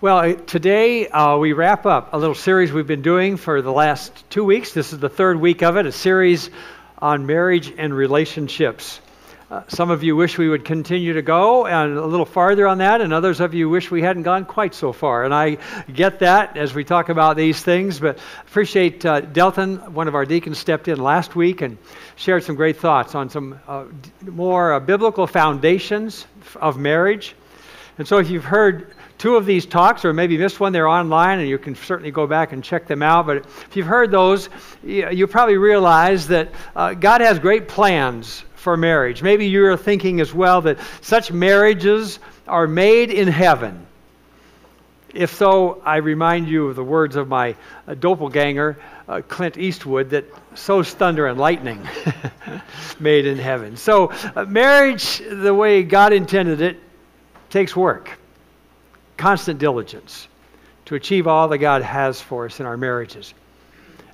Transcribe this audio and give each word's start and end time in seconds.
Well, 0.00 0.36
today 0.36 1.08
uh, 1.08 1.38
we 1.38 1.54
wrap 1.54 1.84
up 1.84 2.14
a 2.14 2.18
little 2.18 2.36
series 2.36 2.70
we've 2.70 2.86
been 2.86 3.02
doing 3.02 3.36
for 3.36 3.62
the 3.62 3.72
last 3.72 4.12
two 4.30 4.44
weeks. 4.44 4.72
This 4.72 4.92
is 4.92 5.00
the 5.00 5.08
third 5.08 5.40
week 5.40 5.64
of 5.64 5.76
it, 5.76 5.86
a 5.86 5.90
series 5.90 6.50
on 6.98 7.26
marriage 7.26 7.74
and 7.76 7.92
relationships. 7.92 9.00
Uh, 9.50 9.64
some 9.66 9.90
of 9.90 10.04
you 10.04 10.14
wish 10.14 10.38
we 10.38 10.48
would 10.48 10.64
continue 10.64 11.14
to 11.14 11.22
go 11.22 11.66
and 11.66 11.98
a 11.98 12.06
little 12.06 12.26
farther 12.26 12.68
on 12.68 12.78
that, 12.78 13.00
and 13.00 13.12
others 13.12 13.40
of 13.40 13.54
you 13.54 13.68
wish 13.68 13.90
we 13.90 14.00
hadn't 14.00 14.22
gone 14.22 14.44
quite 14.44 14.72
so 14.72 14.92
far. 14.92 15.24
And 15.24 15.34
I 15.34 15.58
get 15.92 16.20
that 16.20 16.56
as 16.56 16.72
we 16.72 16.84
talk 16.84 17.08
about 17.08 17.36
these 17.36 17.60
things, 17.60 17.98
but 17.98 18.20
appreciate 18.46 19.04
uh, 19.04 19.22
Delton, 19.22 19.94
one 19.94 20.06
of 20.06 20.14
our 20.14 20.24
deacons, 20.24 20.58
stepped 20.58 20.86
in 20.86 21.02
last 21.02 21.34
week 21.34 21.60
and 21.60 21.76
shared 22.14 22.44
some 22.44 22.54
great 22.54 22.76
thoughts 22.76 23.16
on 23.16 23.30
some 23.30 23.58
uh, 23.66 23.86
more 24.22 24.74
uh, 24.74 24.78
biblical 24.78 25.26
foundations 25.26 26.24
of 26.54 26.78
marriage. 26.78 27.34
And 27.98 28.06
so 28.06 28.18
if 28.18 28.30
you've 28.30 28.44
heard 28.44 28.94
two 29.18 29.36
of 29.36 29.44
these 29.44 29.66
talks, 29.66 30.04
or 30.04 30.12
maybe 30.12 30.38
missed 30.38 30.60
one, 30.60 30.72
they're 30.72 30.88
online, 30.88 31.40
and 31.40 31.48
you 31.48 31.58
can 31.58 31.74
certainly 31.74 32.10
go 32.10 32.26
back 32.26 32.52
and 32.52 32.62
check 32.62 32.86
them 32.86 33.02
out. 33.02 33.26
But 33.26 33.38
if 33.38 33.76
you've 33.76 33.86
heard 33.86 34.10
those, 34.10 34.48
you 34.82 35.26
probably 35.26 35.56
realize 35.56 36.28
that 36.28 36.50
uh, 36.74 36.94
God 36.94 37.20
has 37.20 37.38
great 37.38 37.68
plans 37.68 38.44
for 38.54 38.76
marriage. 38.76 39.22
Maybe 39.22 39.46
you're 39.46 39.76
thinking 39.76 40.20
as 40.20 40.32
well 40.32 40.62
that 40.62 40.78
such 41.00 41.32
marriages 41.32 42.20
are 42.46 42.66
made 42.66 43.10
in 43.10 43.28
heaven. 43.28 43.86
If 45.14 45.34
so, 45.34 45.80
I 45.84 45.96
remind 45.96 46.48
you 46.48 46.68
of 46.68 46.76
the 46.76 46.84
words 46.84 47.16
of 47.16 47.28
my 47.28 47.56
uh, 47.86 47.94
doppelganger, 47.94 48.78
uh, 49.08 49.22
Clint 49.26 49.56
Eastwood, 49.56 50.10
that 50.10 50.26
sows 50.54 50.92
thunder 50.92 51.26
and 51.26 51.38
lightning 51.40 51.80
made 53.00 53.26
in 53.26 53.38
heaven. 53.38 53.76
So, 53.76 54.12
uh, 54.36 54.44
marriage, 54.44 55.18
the 55.18 55.54
way 55.54 55.82
God 55.82 56.12
intended 56.12 56.60
it, 56.60 56.78
takes 57.48 57.74
work 57.74 58.18
constant 59.18 59.58
diligence 59.58 60.26
to 60.86 60.94
achieve 60.94 61.26
all 61.26 61.48
that 61.48 61.58
God 61.58 61.82
has 61.82 62.20
for 62.20 62.46
us 62.46 62.60
in 62.60 62.66
our 62.66 62.78
marriages. 62.78 63.34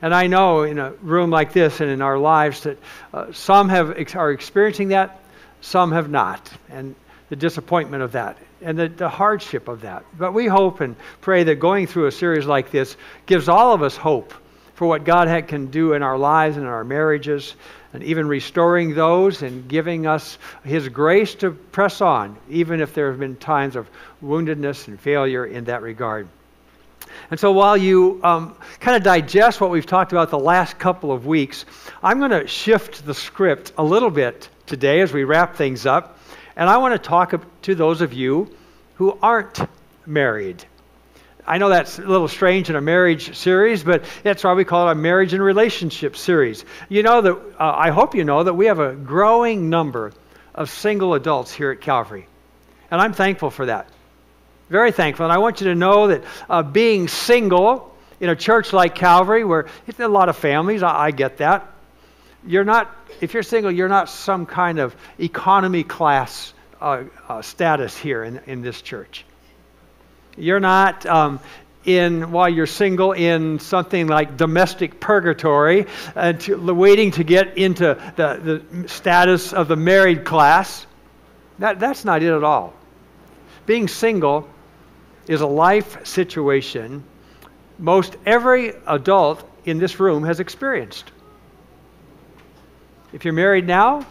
And 0.03 0.13
I 0.13 0.27
know 0.27 0.63
in 0.63 0.79
a 0.79 0.91
room 0.91 1.31
like 1.31 1.53
this 1.53 1.81
and 1.81 1.89
in 1.89 2.03
our 2.03 2.19
lives 2.19 2.65
that 2.65 2.79
uh, 3.13 3.33
some 3.33 3.69
have 3.69 3.97
are 4.17 4.33
experiencing 4.33 4.89
that, 4.89 5.21
some 5.61 5.93
have 5.93 6.11
not, 6.11 6.51
and 6.69 6.97
the 7.29 7.37
disappointment 7.37 8.03
of 8.03 8.13
that 8.13 8.37
and 8.61 8.79
the, 8.79 8.89
the 8.89 9.09
hardship 9.09 9.69
of 9.69 9.83
that. 9.83 10.05
But 10.17 10.33
we 10.33 10.47
hope 10.47 10.81
and 10.81 10.97
pray 11.21 11.45
that 11.45 11.57
going 11.57 11.87
through 11.87 12.07
a 12.07 12.13
series 12.13 12.47
like 12.47 12.71
this 12.71 12.97
gives 13.27 13.49
all 13.49 13.75
of 13.75 13.83
us 13.83 13.97
hope 13.97 14.35
for 14.75 14.87
what 14.87 15.05
God 15.05 15.47
can 15.49 15.67
do 15.67 15.93
in 15.93 16.03
our 16.03 16.19
lives 16.19 16.57
and 16.57 16.67
in 16.67 16.71
our 16.71 16.85
marriages, 16.85 17.55
and 17.93 18.03
even 18.03 18.27
restoring 18.27 18.95
those 18.95 19.43
and 19.43 19.69
giving 19.69 20.07
us 20.07 20.37
His 20.65 20.89
grace 20.89 21.35
to 21.37 21.53
press 21.53 22.01
on, 22.01 22.37
even 22.51 22.81
if 22.81 22.93
there 22.93 23.11
have 23.11 23.21
been 23.21 23.37
times 23.37 23.77
of 23.77 23.89
woundedness 24.23 24.89
and 24.89 24.99
failure 24.99 25.47
in 25.47 25.65
that 25.65 25.83
regard. 25.83 26.27
And 27.31 27.39
so 27.39 27.53
while 27.53 27.77
you 27.77 28.21
um, 28.25 28.57
kind 28.81 28.97
of 28.97 29.03
digest 29.03 29.61
what 29.61 29.71
we've 29.71 29.87
talked 29.87 30.13
about 30.13 30.31
the 30.31 30.39
last 30.39 30.79
couple 30.79 31.13
of 31.13 31.27
weeks, 31.27 31.65
I'm 32.03 32.19
going 32.19 32.33
to 32.33 32.47
shift 32.47 33.07
the 33.07 33.15
script 33.15 33.73
a 33.79 33.85
little 33.85 34.11
bit 34.11 34.49
today 34.67 35.01
as 35.01 35.13
we 35.13 35.25
wrap 35.25 35.57
things 35.57 35.87
up. 35.87 36.19
And 36.57 36.69
I 36.69 36.79
want 36.79 36.93
to 36.93 36.99
talk 36.99 37.35
to 37.63 37.75
those 37.75 38.01
of 38.01 38.13
you 38.13 38.55
who 38.97 39.19
aren't 39.23 39.61
married. 40.07 40.65
I 41.47 41.59
know 41.59 41.69
that's 41.69 41.99
a 41.99 42.03
little 42.03 42.29
strange 42.29 42.71
in 42.71 42.77
a 42.77 42.81
marriage 42.81 43.37
series, 43.37 43.85
but 43.85 44.05
that's 44.23 44.43
why 44.43 44.55
we 44.55 44.65
call 44.65 44.89
it 44.89 44.93
a 44.93 44.95
marriage 44.95 45.35
and 45.35 45.43
relationship 45.43 46.17
series. 46.17 46.65
You 46.89 47.03
know 47.03 47.21
that, 47.21 47.33
uh, 47.61 47.75
I 47.77 47.91
hope 47.91 48.15
you 48.15 48.25
know 48.25 48.45
that 48.45 48.55
we 48.55 48.67
have 48.67 48.79
a 48.79 48.95
growing 48.95 49.69
number 49.69 50.13
of 50.55 50.71
single 50.71 51.13
adults 51.15 51.53
here 51.53 51.71
at 51.71 51.83
Calvary. 51.83 52.27
And 52.91 53.01
I'm 53.01 53.13
thankful 53.13 53.51
for 53.51 53.67
that. 53.67 53.89
Very 54.71 54.93
thankful. 54.93 55.27
And 55.27 55.33
I 55.33 55.39
want 55.39 55.61
you 55.61 55.69
to 55.69 55.75
know 55.75 56.09
that 56.09 56.25
uh, 56.49 56.63
being 56.63 57.09
single 57.09 57.95
in 58.21 58.31
a 58.31 58.37
church 58.37 58.73
like 58.73 58.95
Calvary, 58.95 59.45
where 59.45 59.67
it's 59.87 60.01
a 60.01 60.09
lot 60.09 60.31
of 60.31 60.37
families, 60.37 60.83
I, 60.83 61.07
I 61.07 61.11
get 61.11 61.39
that. 61.39 61.71
You're 62.47 62.65
not, 62.65 62.91
if 63.21 63.35
you're 63.35 63.43
single, 63.43 63.71
you're 63.71 63.89
not 63.89 64.09
some 64.09 64.47
kind 64.47 64.79
of 64.79 64.97
economy 65.19 65.85
class 65.85 66.53
uh, 66.81 67.05
uh 67.29 67.41
status 67.41 67.97
here 67.97 68.25
in, 68.25 68.41
in 68.47 68.63
this 68.63 68.81
church. 68.81 69.25
You're 70.37 70.61
not 70.61 71.07
um, 71.07 71.41
in, 71.85 72.33
while 72.33 72.49
you're 72.49 72.67
single, 72.67 73.13
in 73.13 73.59
something 73.59 74.07
like 74.07 74.37
domestic 74.37 75.01
purgatory, 75.01 75.87
uh, 76.17 76.33
to, 76.33 76.75
waiting 76.75 77.11
to 77.13 77.25
get 77.25 77.59
into 77.59 77.99
the, 78.17 78.63
the 78.73 78.89
status 78.89 79.53
of 79.53 79.69
the 79.69 79.77
married 79.77 80.25
class. 80.25 80.87
That, 81.59 81.79
that's 81.79 82.05
not 82.05 82.23
it 82.23 82.33
at 82.33 82.45
all. 82.45 82.75
Being 83.67 83.89
single 83.89 84.49
is 85.27 85.41
a 85.41 85.47
life 85.47 86.07
situation 86.07 87.05
most 87.79 88.17
every 88.25 88.73
adult 88.87 89.49
in 89.65 89.79
this 89.79 89.99
room 89.99 90.25
has 90.25 90.41
experienced. 90.41 91.11
If 93.13 93.25
you're 93.25 93.35
married 93.35 93.67
now, 93.67 94.07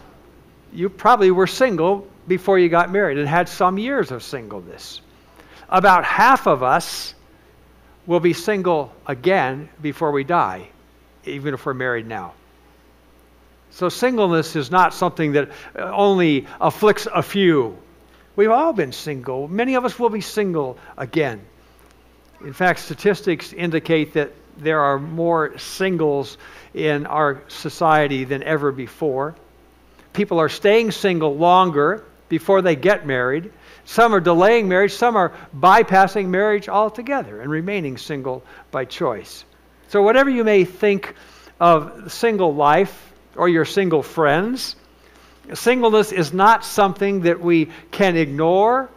you 0.72 0.88
probably 0.88 1.30
were 1.30 1.46
single 1.46 2.08
before 2.26 2.58
you 2.58 2.68
got 2.68 2.90
married 2.90 3.18
and 3.18 3.28
had 3.28 3.48
some 3.48 3.78
years 3.78 4.10
of 4.10 4.22
singleness 4.22 5.00
about 5.74 6.04
half 6.04 6.46
of 6.46 6.62
us 6.62 7.14
will 8.06 8.20
be 8.20 8.32
single 8.32 8.94
again 9.08 9.68
before 9.82 10.12
we 10.12 10.22
die, 10.22 10.68
even 11.24 11.52
if 11.52 11.66
we're 11.66 11.74
married 11.74 12.06
now. 12.06 12.32
So, 13.70 13.88
singleness 13.88 14.54
is 14.54 14.70
not 14.70 14.94
something 14.94 15.32
that 15.32 15.50
only 15.74 16.46
afflicts 16.60 17.08
a 17.12 17.22
few. 17.22 17.76
We've 18.36 18.52
all 18.52 18.72
been 18.72 18.92
single. 18.92 19.48
Many 19.48 19.74
of 19.74 19.84
us 19.84 19.98
will 19.98 20.10
be 20.10 20.20
single 20.20 20.78
again. 20.96 21.44
In 22.44 22.52
fact, 22.52 22.78
statistics 22.78 23.52
indicate 23.52 24.12
that 24.12 24.30
there 24.58 24.80
are 24.80 25.00
more 25.00 25.58
singles 25.58 26.38
in 26.72 27.04
our 27.06 27.42
society 27.48 28.22
than 28.22 28.44
ever 28.44 28.70
before. 28.70 29.34
People 30.12 30.38
are 30.38 30.48
staying 30.48 30.92
single 30.92 31.36
longer 31.36 32.04
before 32.28 32.62
they 32.62 32.76
get 32.76 33.06
married. 33.06 33.52
Some 33.84 34.14
are 34.14 34.20
delaying 34.20 34.68
marriage, 34.68 34.92
some 34.92 35.16
are 35.16 35.32
bypassing 35.56 36.28
marriage 36.28 36.68
altogether 36.68 37.40
and 37.40 37.50
remaining 37.50 37.98
single 37.98 38.42
by 38.70 38.84
choice. 38.84 39.44
So, 39.88 40.02
whatever 40.02 40.30
you 40.30 40.44
may 40.44 40.64
think 40.64 41.14
of 41.60 42.12
single 42.12 42.54
life 42.54 43.12
or 43.36 43.48
your 43.48 43.64
single 43.64 44.02
friends, 44.02 44.76
singleness 45.52 46.12
is 46.12 46.32
not 46.32 46.64
something 46.64 47.22
that 47.22 47.40
we 47.40 47.70
can 47.90 48.16
ignore 48.16 48.88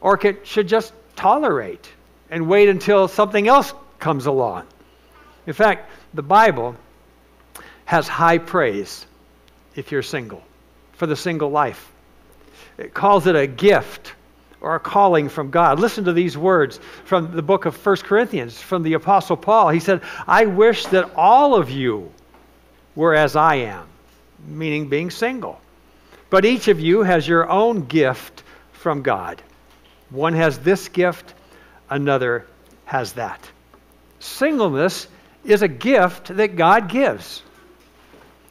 or 0.00 0.16
can, 0.16 0.36
should 0.44 0.68
just 0.68 0.92
tolerate 1.16 1.90
and 2.30 2.48
wait 2.48 2.68
until 2.68 3.08
something 3.08 3.48
else 3.48 3.72
comes 3.98 4.26
along. 4.26 4.66
In 5.46 5.52
fact, 5.52 5.90
the 6.12 6.22
Bible 6.22 6.76
has 7.86 8.06
high 8.06 8.38
praise 8.38 9.06
if 9.74 9.92
you're 9.92 10.02
single, 10.02 10.42
for 10.94 11.06
the 11.06 11.16
single 11.16 11.50
life. 11.50 11.92
It 12.78 12.94
calls 12.94 13.26
it 13.26 13.36
a 13.36 13.46
gift 13.46 14.14
or 14.60 14.74
a 14.74 14.80
calling 14.80 15.28
from 15.28 15.50
God. 15.50 15.78
Listen 15.78 16.04
to 16.04 16.12
these 16.12 16.36
words 16.36 16.80
from 17.04 17.34
the 17.34 17.42
book 17.42 17.66
of 17.66 17.86
1 17.86 17.96
Corinthians 17.98 18.60
from 18.60 18.82
the 18.82 18.94
Apostle 18.94 19.36
Paul. 19.36 19.68
He 19.70 19.80
said, 19.80 20.02
I 20.26 20.46
wish 20.46 20.86
that 20.86 21.10
all 21.14 21.54
of 21.54 21.70
you 21.70 22.10
were 22.94 23.14
as 23.14 23.36
I 23.36 23.56
am, 23.56 23.86
meaning 24.46 24.88
being 24.88 25.10
single. 25.10 25.60
But 26.30 26.44
each 26.44 26.68
of 26.68 26.80
you 26.80 27.02
has 27.02 27.28
your 27.28 27.48
own 27.48 27.82
gift 27.86 28.42
from 28.72 29.02
God. 29.02 29.42
One 30.10 30.34
has 30.34 30.58
this 30.58 30.88
gift, 30.88 31.34
another 31.90 32.46
has 32.84 33.12
that. 33.14 33.40
Singleness 34.20 35.08
is 35.44 35.62
a 35.62 35.68
gift 35.68 36.36
that 36.36 36.56
God 36.56 36.88
gives. 36.88 37.42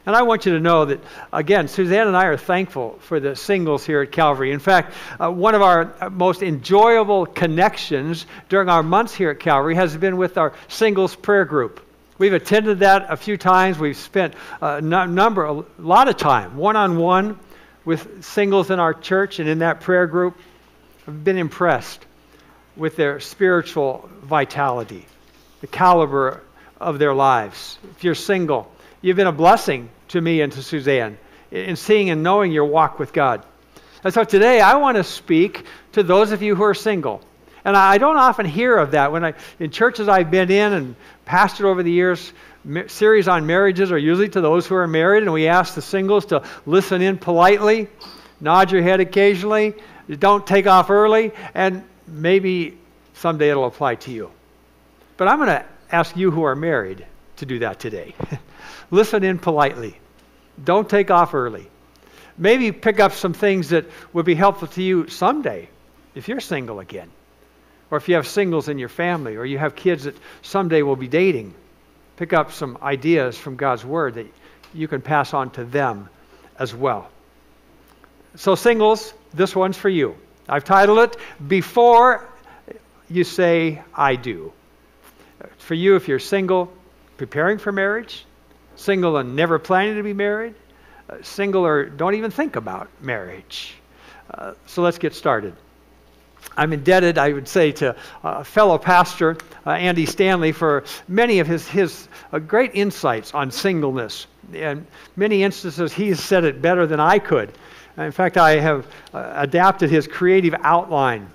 And 0.06 0.16
I 0.16 0.22
want 0.22 0.46
you 0.46 0.54
to 0.54 0.60
know 0.60 0.86
that, 0.86 1.00
again, 1.34 1.68
Suzanne 1.68 2.08
and 2.08 2.16
I 2.16 2.26
are 2.26 2.38
thankful 2.38 3.00
for 3.02 3.20
the 3.20 3.36
singles 3.36 3.84
here 3.84 4.02
at 4.02 4.12
Calvary. 4.12 4.52
In 4.52 4.60
fact, 4.60 4.94
uh, 5.20 5.32
one 5.32 5.56
of 5.56 5.64
our 5.64 5.94
uh, 6.00 6.10
most 6.12 6.44
enjoyable 6.44 7.26
connections 7.26 8.28
during 8.48 8.70
our 8.70 8.84
months 8.84 9.16
here 9.16 9.32
at 9.32 9.40
Calvary 9.40 9.74
has 9.76 9.98
been 9.98 10.18
with 10.18 10.38
our 10.38 10.54
singles 10.68 11.16
prayer 11.16 11.46
group. 11.46 11.82
We've 12.18 12.34
attended 12.34 12.80
that 12.80 13.08
a 13.10 13.18
few 13.18 13.36
times. 13.36 13.80
We've 13.80 13.98
spent 13.98 14.36
a 14.62 14.80
number, 14.80 15.44
a 15.46 15.64
lot 15.80 16.08
of 16.08 16.18
time, 16.18 16.56
one 16.56 16.76
on 16.76 16.98
one, 16.98 17.40
with 17.84 18.24
singles 18.24 18.70
in 18.70 18.80
our 18.80 18.94
church 18.94 19.40
and 19.40 19.50
in 19.50 19.60
that 19.60 19.82
prayer 19.82 20.08
group. 20.08 20.38
I've 21.08 21.24
been 21.24 21.38
impressed 21.38 22.06
with 22.76 22.96
their 22.96 23.20
spiritual 23.20 24.10
vitality, 24.22 25.06
the 25.62 25.68
caliber 25.68 26.42
of 26.80 27.00
their 27.00 27.14
lives. 27.14 27.78
If 27.96 28.04
you're 28.04 28.16
single, 28.16 28.72
you've 29.02 29.18
been 29.18 29.28
a 29.28 29.32
blessing 29.32 29.90
to 30.10 30.22
me 30.22 30.42
and 30.42 30.52
to 30.54 30.64
Suzanne 30.64 31.18
in 31.52 31.76
seeing 31.76 32.10
and 32.10 32.24
knowing 32.24 32.52
your 32.52 32.66
walk 32.66 33.00
with 33.00 33.14
God. 33.14 33.46
And 34.04 34.14
so 34.14 34.24
today 34.24 34.62
I 34.62 34.76
want 34.76 34.98
to 34.98 35.04
speak 35.04 35.66
to 35.94 36.04
those 36.04 36.32
of 36.32 36.42
you 36.42 36.56
who 36.56 36.64
are 36.64 36.74
single. 36.74 37.22
And 37.64 37.76
I 37.76 37.98
don't 37.98 38.18
often 38.18 38.46
hear 38.46 38.78
of 38.78 38.92
that. 38.92 39.12
When 39.12 39.26
I, 39.26 39.34
in 39.60 39.72
churches 39.72 40.08
I've 40.08 40.30
been 40.30 40.52
in 40.52 40.74
and 40.74 40.96
pastored 41.26 41.66
over 41.66 41.82
the 41.82 41.92
years, 41.92 42.32
series 42.88 43.28
on 43.28 43.48
marriages 43.48 43.92
are 43.92 43.98
usually 43.98 44.30
to 44.30 44.42
those 44.42 44.68
who 44.68 44.76
are 44.76 44.88
married, 44.88 45.24
and 45.24 45.34
we 45.34 45.48
ask 45.48 45.74
the 45.74 45.82
singles 45.82 46.28
to 46.28 46.44
listen 46.66 47.02
in 47.02 47.18
politely, 47.18 47.88
nod 48.40 48.72
your 48.72 48.84
head 48.84 49.00
occasionally, 49.00 49.74
don't 50.20 50.46
take 50.46 50.68
off 50.68 50.92
early, 50.92 51.32
and 51.56 51.84
maybe 52.08 52.78
someday 53.16 53.50
it'll 53.50 53.66
apply 53.66 53.96
to 53.96 54.12
you. 54.12 54.30
But 55.18 55.28
I'm 55.28 55.38
going 55.38 55.50
to 55.50 55.66
ask 55.92 56.16
you 56.16 56.30
who 56.30 56.44
are 56.44 56.56
married 56.56 57.06
to 57.38 57.46
do 57.46 57.60
that 57.60 57.80
today. 57.80 58.16
Listen 58.92 59.24
in 59.24 59.40
politely. 59.40 59.98
Don't 60.64 60.90
take 60.90 61.12
off 61.12 61.34
early. 61.34 61.68
Maybe 62.38 62.72
pick 62.72 63.00
up 63.00 63.14
some 63.14 63.34
things 63.34 63.70
that 63.70 63.86
would 64.14 64.26
be 64.26 64.36
helpful 64.36 64.68
to 64.70 64.84
you 64.84 65.08
someday 65.08 65.70
if 66.16 66.28
you're 66.28 66.40
single 66.40 66.80
again. 66.80 67.10
Or 67.92 67.98
if 67.98 68.10
you 68.10 68.16
have 68.16 68.28
singles 68.28 68.68
in 68.68 68.80
your 68.80 68.90
family, 68.90 69.36
or 69.36 69.46
you 69.46 69.58
have 69.58 69.76
kids 69.76 70.06
that 70.06 70.16
someday 70.42 70.82
will 70.82 70.96
be 70.96 71.08
dating. 71.08 71.54
Pick 72.18 72.34
up 72.34 72.52
some 72.52 72.78
ideas 72.82 73.38
from 73.38 73.58
God's 73.58 73.86
Word 73.86 74.16
that 74.16 74.28
you 74.74 74.88
can 74.88 75.02
pass 75.02 75.34
on 75.34 75.52
to 75.52 75.64
them 75.64 76.10
as 76.58 76.74
well. 76.74 77.10
So, 78.36 78.56
singles, 78.56 79.14
this 79.34 79.56
one's 79.56 79.78
for 79.78 79.90
you. 79.90 80.16
I've 80.50 80.66
titled 80.66 81.00
it 81.00 81.18
Before 81.46 82.28
You 83.10 83.24
Say 83.24 83.82
I 83.94 84.16
Do. 84.16 84.52
For 85.60 85.74
you, 85.74 85.96
if 85.96 86.08
you're 86.08 86.20
single, 86.20 86.74
preparing 87.18 87.58
for 87.58 87.72
marriage, 87.72 88.26
single 88.76 89.18
and 89.18 89.36
never 89.36 89.60
planning 89.60 89.96
to 89.96 90.04
be 90.04 90.14
married, 90.14 90.56
uh, 91.10 91.18
single 91.22 91.66
or 91.66 91.86
don't 91.86 92.16
even 92.16 92.32
think 92.32 92.56
about 92.56 92.90
marriage. 93.02 93.76
Uh, 94.32 94.54
so 94.66 94.82
let's 94.82 94.98
get 94.98 95.14
started. 95.14 95.56
I'm 96.58 96.74
indebted, 96.74 97.18
I 97.18 97.34
would 97.34 97.48
say, 97.48 97.72
to 97.74 97.96
a 98.24 98.44
fellow 98.44 98.78
pastor, 98.78 99.38
uh, 99.66 99.72
Andy 99.72 100.06
Stanley, 100.06 100.52
for 100.52 100.84
many 101.08 101.40
of 101.40 101.48
his, 101.48 101.68
his 101.68 102.08
uh, 102.32 102.40
great 102.40 102.72
insights 102.74 103.34
on 103.34 103.52
singleness. 103.52 104.28
In 104.54 104.86
many 105.16 105.44
instances, 105.44 105.92
he 105.92 106.10
has 106.10 106.20
said 106.20 106.44
it 106.44 106.62
better 106.62 106.86
than 106.86 107.00
I 107.00 107.20
could. 107.20 107.52
In 107.98 108.12
fact, 108.12 108.38
I 108.38 108.60
have 108.60 108.88
uh, 109.14 109.34
adapted 109.36 109.90
his 109.90 110.08
creative 110.08 110.56
outline 110.62 111.30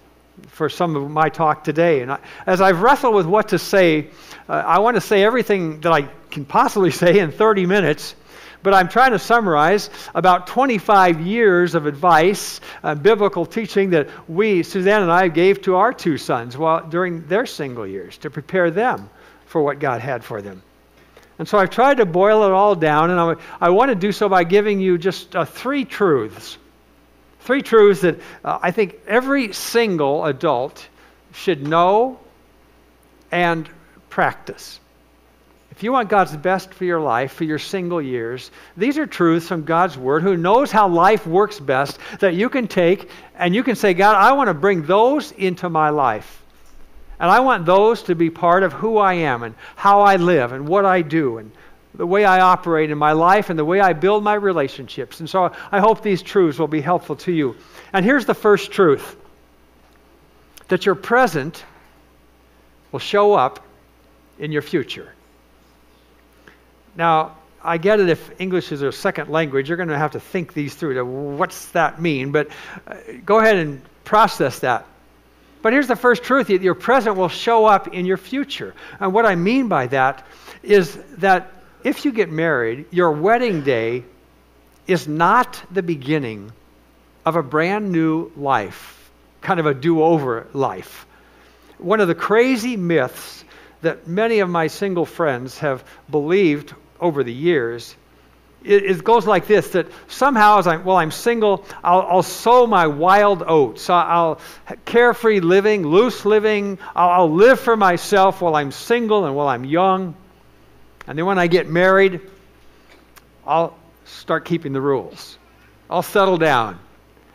for 0.48 0.68
some 0.68 0.96
of 0.96 1.10
my 1.10 1.28
talk 1.28 1.64
today. 1.64 2.02
And 2.02 2.12
I, 2.12 2.18
as 2.46 2.60
I've 2.60 2.82
wrestled 2.82 3.14
with 3.14 3.26
what 3.26 3.48
to 3.48 3.58
say, 3.58 4.08
uh, 4.48 4.52
I 4.52 4.78
want 4.80 4.96
to 4.96 5.00
say 5.00 5.22
everything 5.22 5.80
that 5.80 5.92
I 5.92 6.02
can 6.30 6.44
possibly 6.44 6.90
say 7.02 7.18
in 7.18 7.32
30 7.32 7.66
minutes. 7.66 8.14
But 8.62 8.74
I'm 8.74 8.88
trying 8.88 9.12
to 9.12 9.18
summarize 9.18 9.88
about 10.14 10.46
25 10.46 11.20
years 11.22 11.74
of 11.74 11.86
advice, 11.86 12.60
uh, 12.82 12.94
biblical 12.94 13.46
teaching 13.46 13.90
that 13.90 14.08
we, 14.28 14.62
Suzanne 14.62 15.00
and 15.02 15.10
I, 15.10 15.28
gave 15.28 15.62
to 15.62 15.76
our 15.76 15.94
two 15.94 16.18
sons 16.18 16.58
while, 16.58 16.86
during 16.86 17.26
their 17.26 17.46
single 17.46 17.86
years 17.86 18.18
to 18.18 18.30
prepare 18.30 18.70
them 18.70 19.08
for 19.46 19.62
what 19.62 19.78
God 19.78 20.02
had 20.02 20.22
for 20.24 20.42
them. 20.42 20.62
And 21.38 21.48
so 21.48 21.56
I've 21.56 21.70
tried 21.70 21.96
to 21.96 22.04
boil 22.04 22.44
it 22.44 22.52
all 22.52 22.74
down, 22.74 23.10
and 23.10 23.18
I, 23.18 23.34
I 23.62 23.70
want 23.70 23.88
to 23.88 23.94
do 23.94 24.12
so 24.12 24.28
by 24.28 24.44
giving 24.44 24.78
you 24.78 24.98
just 24.98 25.34
uh, 25.34 25.46
three 25.46 25.86
truths. 25.86 26.58
Three 27.40 27.62
truths 27.62 28.02
that 28.02 28.20
uh, 28.44 28.58
I 28.62 28.70
think 28.70 29.00
every 29.06 29.52
single 29.52 30.24
adult 30.26 30.86
should 31.32 31.66
know 31.66 32.18
and 33.30 33.68
practice. 34.08 34.80
If 35.70 35.84
you 35.84 35.92
want 35.92 36.10
God's 36.10 36.36
best 36.36 36.74
for 36.74 36.84
your 36.84 37.00
life, 37.00 37.32
for 37.32 37.44
your 37.44 37.58
single 37.58 38.02
years, 38.02 38.50
these 38.76 38.98
are 38.98 39.06
truths 39.06 39.48
from 39.48 39.64
God's 39.64 39.96
Word, 39.96 40.22
who 40.22 40.36
knows 40.36 40.70
how 40.70 40.88
life 40.88 41.26
works 41.26 41.58
best, 41.58 41.98
that 42.18 42.34
you 42.34 42.50
can 42.50 42.68
take 42.68 43.08
and 43.36 43.54
you 43.54 43.62
can 43.62 43.76
say, 43.76 43.94
God, 43.94 44.16
I 44.16 44.32
want 44.32 44.48
to 44.48 44.54
bring 44.54 44.82
those 44.82 45.32
into 45.32 45.70
my 45.70 45.88
life. 45.88 46.42
And 47.18 47.30
I 47.30 47.40
want 47.40 47.66
those 47.66 48.02
to 48.04 48.14
be 48.14 48.30
part 48.30 48.62
of 48.62 48.72
who 48.72 48.98
I 48.98 49.14
am 49.14 49.42
and 49.42 49.54
how 49.76 50.00
I 50.00 50.16
live 50.16 50.52
and 50.52 50.68
what 50.68 50.84
I 50.84 51.02
do 51.02 51.38
and 51.38 51.52
the 51.94 52.06
way 52.06 52.24
I 52.24 52.40
operate 52.40 52.90
in 52.90 52.98
my 52.98 53.12
life 53.12 53.50
and 53.50 53.58
the 53.58 53.64
way 53.64 53.80
I 53.80 53.92
build 53.92 54.22
my 54.22 54.34
relationships. 54.34 55.20
And 55.20 55.28
so 55.28 55.52
I 55.72 55.80
hope 55.80 56.02
these 56.02 56.22
truths 56.22 56.58
will 56.58 56.68
be 56.68 56.80
helpful 56.80 57.16
to 57.16 57.32
you. 57.32 57.56
And 57.92 58.04
here's 58.04 58.26
the 58.26 58.34
first 58.34 58.70
truth 58.70 59.16
that 60.68 60.86
your 60.86 60.94
present 60.94 61.64
will 62.92 63.00
show 63.00 63.34
up 63.34 63.64
in 64.38 64.52
your 64.52 64.62
future. 64.62 65.12
Now, 66.96 67.36
I 67.62 67.76
get 67.76 68.00
it 68.00 68.08
if 68.08 68.40
English 68.40 68.72
is 68.72 68.82
a 68.82 68.92
second 68.92 69.28
language, 69.28 69.68
you're 69.68 69.76
going 69.76 69.90
to 69.90 69.98
have 69.98 70.12
to 70.12 70.20
think 70.20 70.54
these 70.54 70.74
through. 70.74 71.04
What's 71.04 71.66
that 71.72 72.00
mean? 72.00 72.32
But 72.32 72.48
uh, 72.86 72.94
go 73.24 73.38
ahead 73.38 73.56
and 73.56 73.82
process 74.04 74.60
that. 74.60 74.86
But 75.62 75.72
here's 75.72 75.88
the 75.88 75.96
first 75.96 76.22
truth 76.22 76.48
your 76.48 76.74
present 76.74 77.16
will 77.16 77.28
show 77.28 77.66
up 77.66 77.88
in 77.88 78.06
your 78.06 78.16
future. 78.16 78.74
And 78.98 79.12
what 79.12 79.26
I 79.26 79.34
mean 79.34 79.68
by 79.68 79.88
that 79.88 80.26
is 80.62 80.96
that 81.18 81.52
if 81.84 82.04
you 82.04 82.12
get 82.12 82.30
married, 82.30 82.86
your 82.90 83.12
wedding 83.12 83.62
day 83.62 84.04
is 84.86 85.06
not 85.06 85.62
the 85.70 85.82
beginning 85.82 86.52
of 87.24 87.36
a 87.36 87.42
brand 87.42 87.92
new 87.92 88.30
life, 88.36 89.10
kind 89.40 89.60
of 89.60 89.66
a 89.66 89.74
do 89.74 90.02
over 90.02 90.46
life. 90.52 91.06
One 91.78 92.00
of 92.00 92.08
the 92.08 92.14
crazy 92.14 92.76
myths 92.76 93.44
that 93.82 94.06
many 94.06 94.40
of 94.40 94.48
my 94.50 94.66
single 94.66 95.06
friends 95.06 95.58
have 95.58 95.84
believed 96.10 96.74
over 97.00 97.24
the 97.24 97.32
years 97.32 97.96
it, 98.62 99.02
goes 99.04 99.26
like 99.26 99.46
this 99.46 99.68
that 99.68 99.86
somehow 100.08 100.58
as 100.58 100.66
I'm, 100.66 100.84
well 100.84 100.96
i'm 100.96 101.10
single 101.10 101.64
I'll, 101.82 102.02
I'll 102.02 102.22
sow 102.22 102.66
my 102.66 102.86
wild 102.86 103.42
oats. 103.46 103.88
I'll, 103.88 104.40
carefree 104.84 105.40
living 105.40 105.86
loose 105.86 106.24
living. 106.24 106.78
I'll, 106.94 107.10
I'll 107.10 107.32
live 107.32 107.60
for 107.60 107.76
myself 107.76 108.40
while 108.40 108.56
i'm 108.56 108.70
single 108.70 109.24
and 109.24 109.34
while 109.34 109.48
i'm 109.48 109.64
young 109.64 110.14
and 111.10 111.18
then 111.18 111.26
when 111.26 111.38
i 111.38 111.46
get 111.46 111.68
married 111.68 112.22
i'll 113.46 113.76
start 114.06 114.46
keeping 114.46 114.72
the 114.72 114.80
rules 114.80 115.36
i'll 115.90 116.02
settle 116.02 116.38
down 116.38 116.78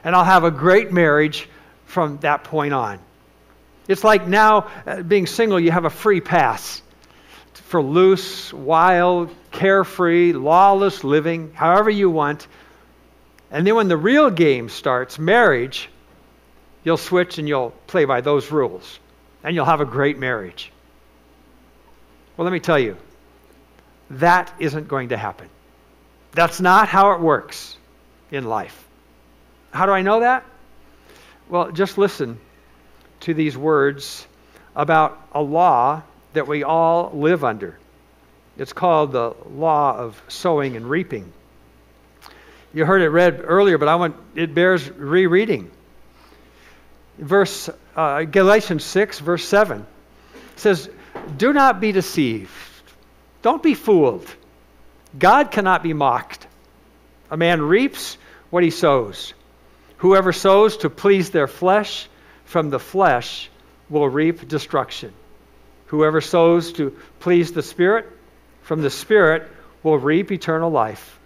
and 0.04 0.16
i'll 0.16 0.24
have 0.24 0.44
a 0.44 0.52
great 0.52 0.92
marriage 0.92 1.48
from 1.86 2.18
that 2.18 2.44
point 2.44 2.74
on 2.74 2.98
it's 3.88 4.04
like 4.04 4.28
now 4.28 4.68
uh, 4.88 5.04
being 5.04 5.28
single 5.28 5.60
you 5.60 5.70
have 5.70 5.86
a 5.86 5.92
free 5.92 6.22
pass 6.22 6.82
for 7.76 7.82
loose, 7.82 8.54
wild, 8.54 9.32
carefree, 9.52 10.34
lawless 10.34 11.04
living, 11.04 11.52
however 11.54 11.90
you 11.90 12.10
want. 12.10 12.48
And 13.52 13.66
then 13.66 13.76
when 13.76 13.88
the 13.88 13.98
real 13.98 14.30
game 14.30 14.70
starts, 14.70 15.18
marriage, 15.18 15.90
you'll 16.84 16.98
switch 16.98 17.38
and 17.38 17.48
you'll 17.48 17.72
play 17.88 18.06
by 18.06 18.22
those 18.22 18.52
rules. 18.52 19.00
And 19.44 19.56
you'll 19.56 19.66
have 19.66 19.82
a 19.82 19.86
great 19.86 20.18
marriage. 20.18 20.72
Well, 22.38 22.46
let 22.46 22.54
me 22.54 22.60
tell 22.60 22.80
you, 22.80 22.98
that 24.10 24.54
isn't 24.60 24.88
going 24.88 25.10
to 25.10 25.18
happen. 25.18 25.50
That's 26.32 26.60
not 26.60 26.88
how 26.88 27.14
it 27.14 27.22
works 27.22 27.78
in 28.32 28.46
life. 28.46 28.86
How 29.72 29.86
do 29.86 29.92
I 29.92 30.02
know 30.02 30.20
that? 30.22 30.46
Well, 31.50 31.72
just 31.72 31.98
listen 31.98 32.40
to 33.22 33.34
these 33.34 33.58
words 33.58 34.26
about 34.76 35.20
a 35.32 35.42
law 35.42 36.04
that 36.34 36.48
we 36.48 36.64
all 36.64 37.12
live 37.14 37.44
under. 37.44 37.78
It's 38.58 38.74
called 38.74 39.12
the 39.12 39.36
law 39.50 39.98
of 39.98 40.22
sowing 40.28 40.76
and 40.76 40.90
reaping. 40.90 41.32
You 42.74 42.86
heard 42.86 43.02
it 43.02 43.10
read 43.10 43.42
earlier, 43.44 43.78
but 43.78 43.88
I 43.88 43.96
want 43.96 44.16
it 44.36 44.54
bears 44.54 44.90
rereading. 44.90 45.72
Verse 47.18 47.70
uh, 47.96 48.24
Galatians 48.24 48.84
6, 48.84 49.20
verse 49.20 49.46
7 49.46 49.86
says, 50.58 50.90
Do 51.38 51.54
not 51.54 51.80
be 51.80 51.92
deceived. 51.92 52.52
Don't 53.46 53.62
be 53.62 53.76
fooled. 53.76 54.26
God 55.20 55.52
cannot 55.52 55.84
be 55.84 55.94
mocked. 55.94 56.48
A 57.30 57.38
man 57.38 57.62
reaps 57.62 58.18
what 58.50 58.64
he 58.64 58.72
sows. 58.72 59.36
Whoever 59.98 60.34
sows 60.34 60.78
to 60.78 60.90
please 60.90 61.30
their 61.30 61.46
flesh, 61.46 62.10
from 62.46 62.72
the 62.72 62.80
flesh 62.80 63.52
will 63.88 64.10
reap 64.10 64.48
destruction. 64.48 65.14
Whoever 65.86 66.22
sows 66.22 66.74
to 66.74 66.98
please 67.20 67.52
the 67.52 67.62
Spirit, 67.62 68.08
from 68.64 68.82
the 68.82 68.90
Spirit 68.90 69.48
will 69.84 70.00
reap 70.00 70.32
eternal 70.32 70.72
life. 70.72 71.20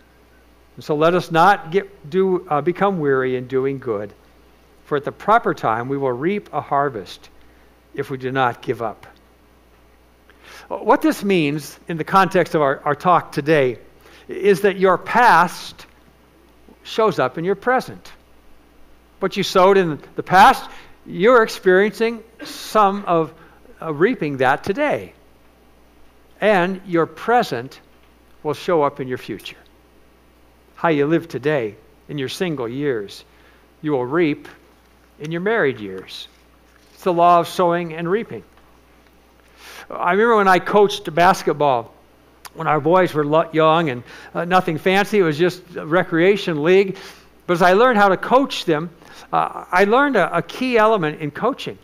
And 0.75 0.83
so 0.83 0.97
let 0.97 1.15
us 1.15 1.31
not 1.31 1.71
get, 1.71 2.09
do, 2.09 2.45
uh, 2.49 2.59
become 2.59 2.99
weary 2.99 3.37
in 3.37 3.47
doing 3.47 3.79
good, 3.79 4.13
for 4.83 4.97
at 4.97 5.05
the 5.05 5.13
proper 5.13 5.53
time 5.53 5.87
we 5.87 5.97
will 5.97 6.11
reap 6.11 6.51
a 6.51 6.59
harvest 6.59 7.29
if 7.93 8.09
we 8.09 8.17
do 8.17 8.29
not 8.29 8.61
give 8.61 8.81
up. 8.81 9.07
What 10.69 11.01
this 11.01 11.23
means 11.23 11.79
in 11.87 11.97
the 11.97 12.03
context 12.03 12.53
of 12.53 12.61
our, 12.61 12.79
our 12.85 12.93
talk 12.93 13.31
today 13.31 13.79
is 14.27 14.61
that 14.61 14.77
your 14.77 14.99
past 14.99 15.87
shows 16.83 17.17
up 17.17 17.39
in 17.39 17.43
your 17.43 17.55
present. 17.55 18.13
What 19.19 19.35
you 19.35 19.41
sowed 19.41 19.77
in 19.77 19.99
the 20.15 20.21
past, 20.21 20.69
you're 21.07 21.41
experiencing 21.41 22.23
some 22.43 23.03
of 23.05 23.33
uh, 23.81 23.91
reaping 23.91 24.37
that 24.37 24.63
today. 24.63 25.13
And 26.39 26.81
your 26.85 27.07
present 27.07 27.79
will 28.43 28.53
show 28.53 28.83
up 28.83 28.99
in 28.99 29.07
your 29.07 29.17
future. 29.17 29.57
How 30.75 30.89
you 30.89 31.07
live 31.07 31.27
today 31.27 31.75
in 32.07 32.19
your 32.19 32.29
single 32.29 32.69
years, 32.69 33.25
you 33.81 33.91
will 33.91 34.05
reap 34.05 34.47
in 35.19 35.31
your 35.31 35.41
married 35.41 35.79
years. 35.79 36.27
It's 36.93 37.03
the 37.03 37.13
law 37.13 37.39
of 37.39 37.47
sowing 37.47 37.93
and 37.93 38.09
reaping. 38.09 38.43
I 39.89 40.11
remember 40.11 40.37
when 40.37 40.47
I 40.47 40.59
coached 40.59 41.13
basketball 41.13 41.93
when 42.53 42.67
our 42.67 42.81
boys 42.81 43.13
were 43.13 43.47
young 43.53 43.89
and 43.89 44.03
uh, 44.33 44.45
nothing 44.45 44.77
fancy, 44.77 45.19
it 45.19 45.23
was 45.23 45.37
just 45.37 45.61
a 45.75 45.85
recreation 45.85 46.63
league. 46.63 46.97
But 47.47 47.53
as 47.53 47.61
I 47.61 47.73
learned 47.73 47.97
how 47.97 48.09
to 48.09 48.17
coach 48.17 48.65
them, 48.65 48.89
uh, 49.31 49.65
I 49.71 49.85
learned 49.85 50.15
a, 50.15 50.37
a 50.37 50.41
key 50.41 50.77
element 50.77 51.21
in 51.21 51.31
coaching 51.31 51.77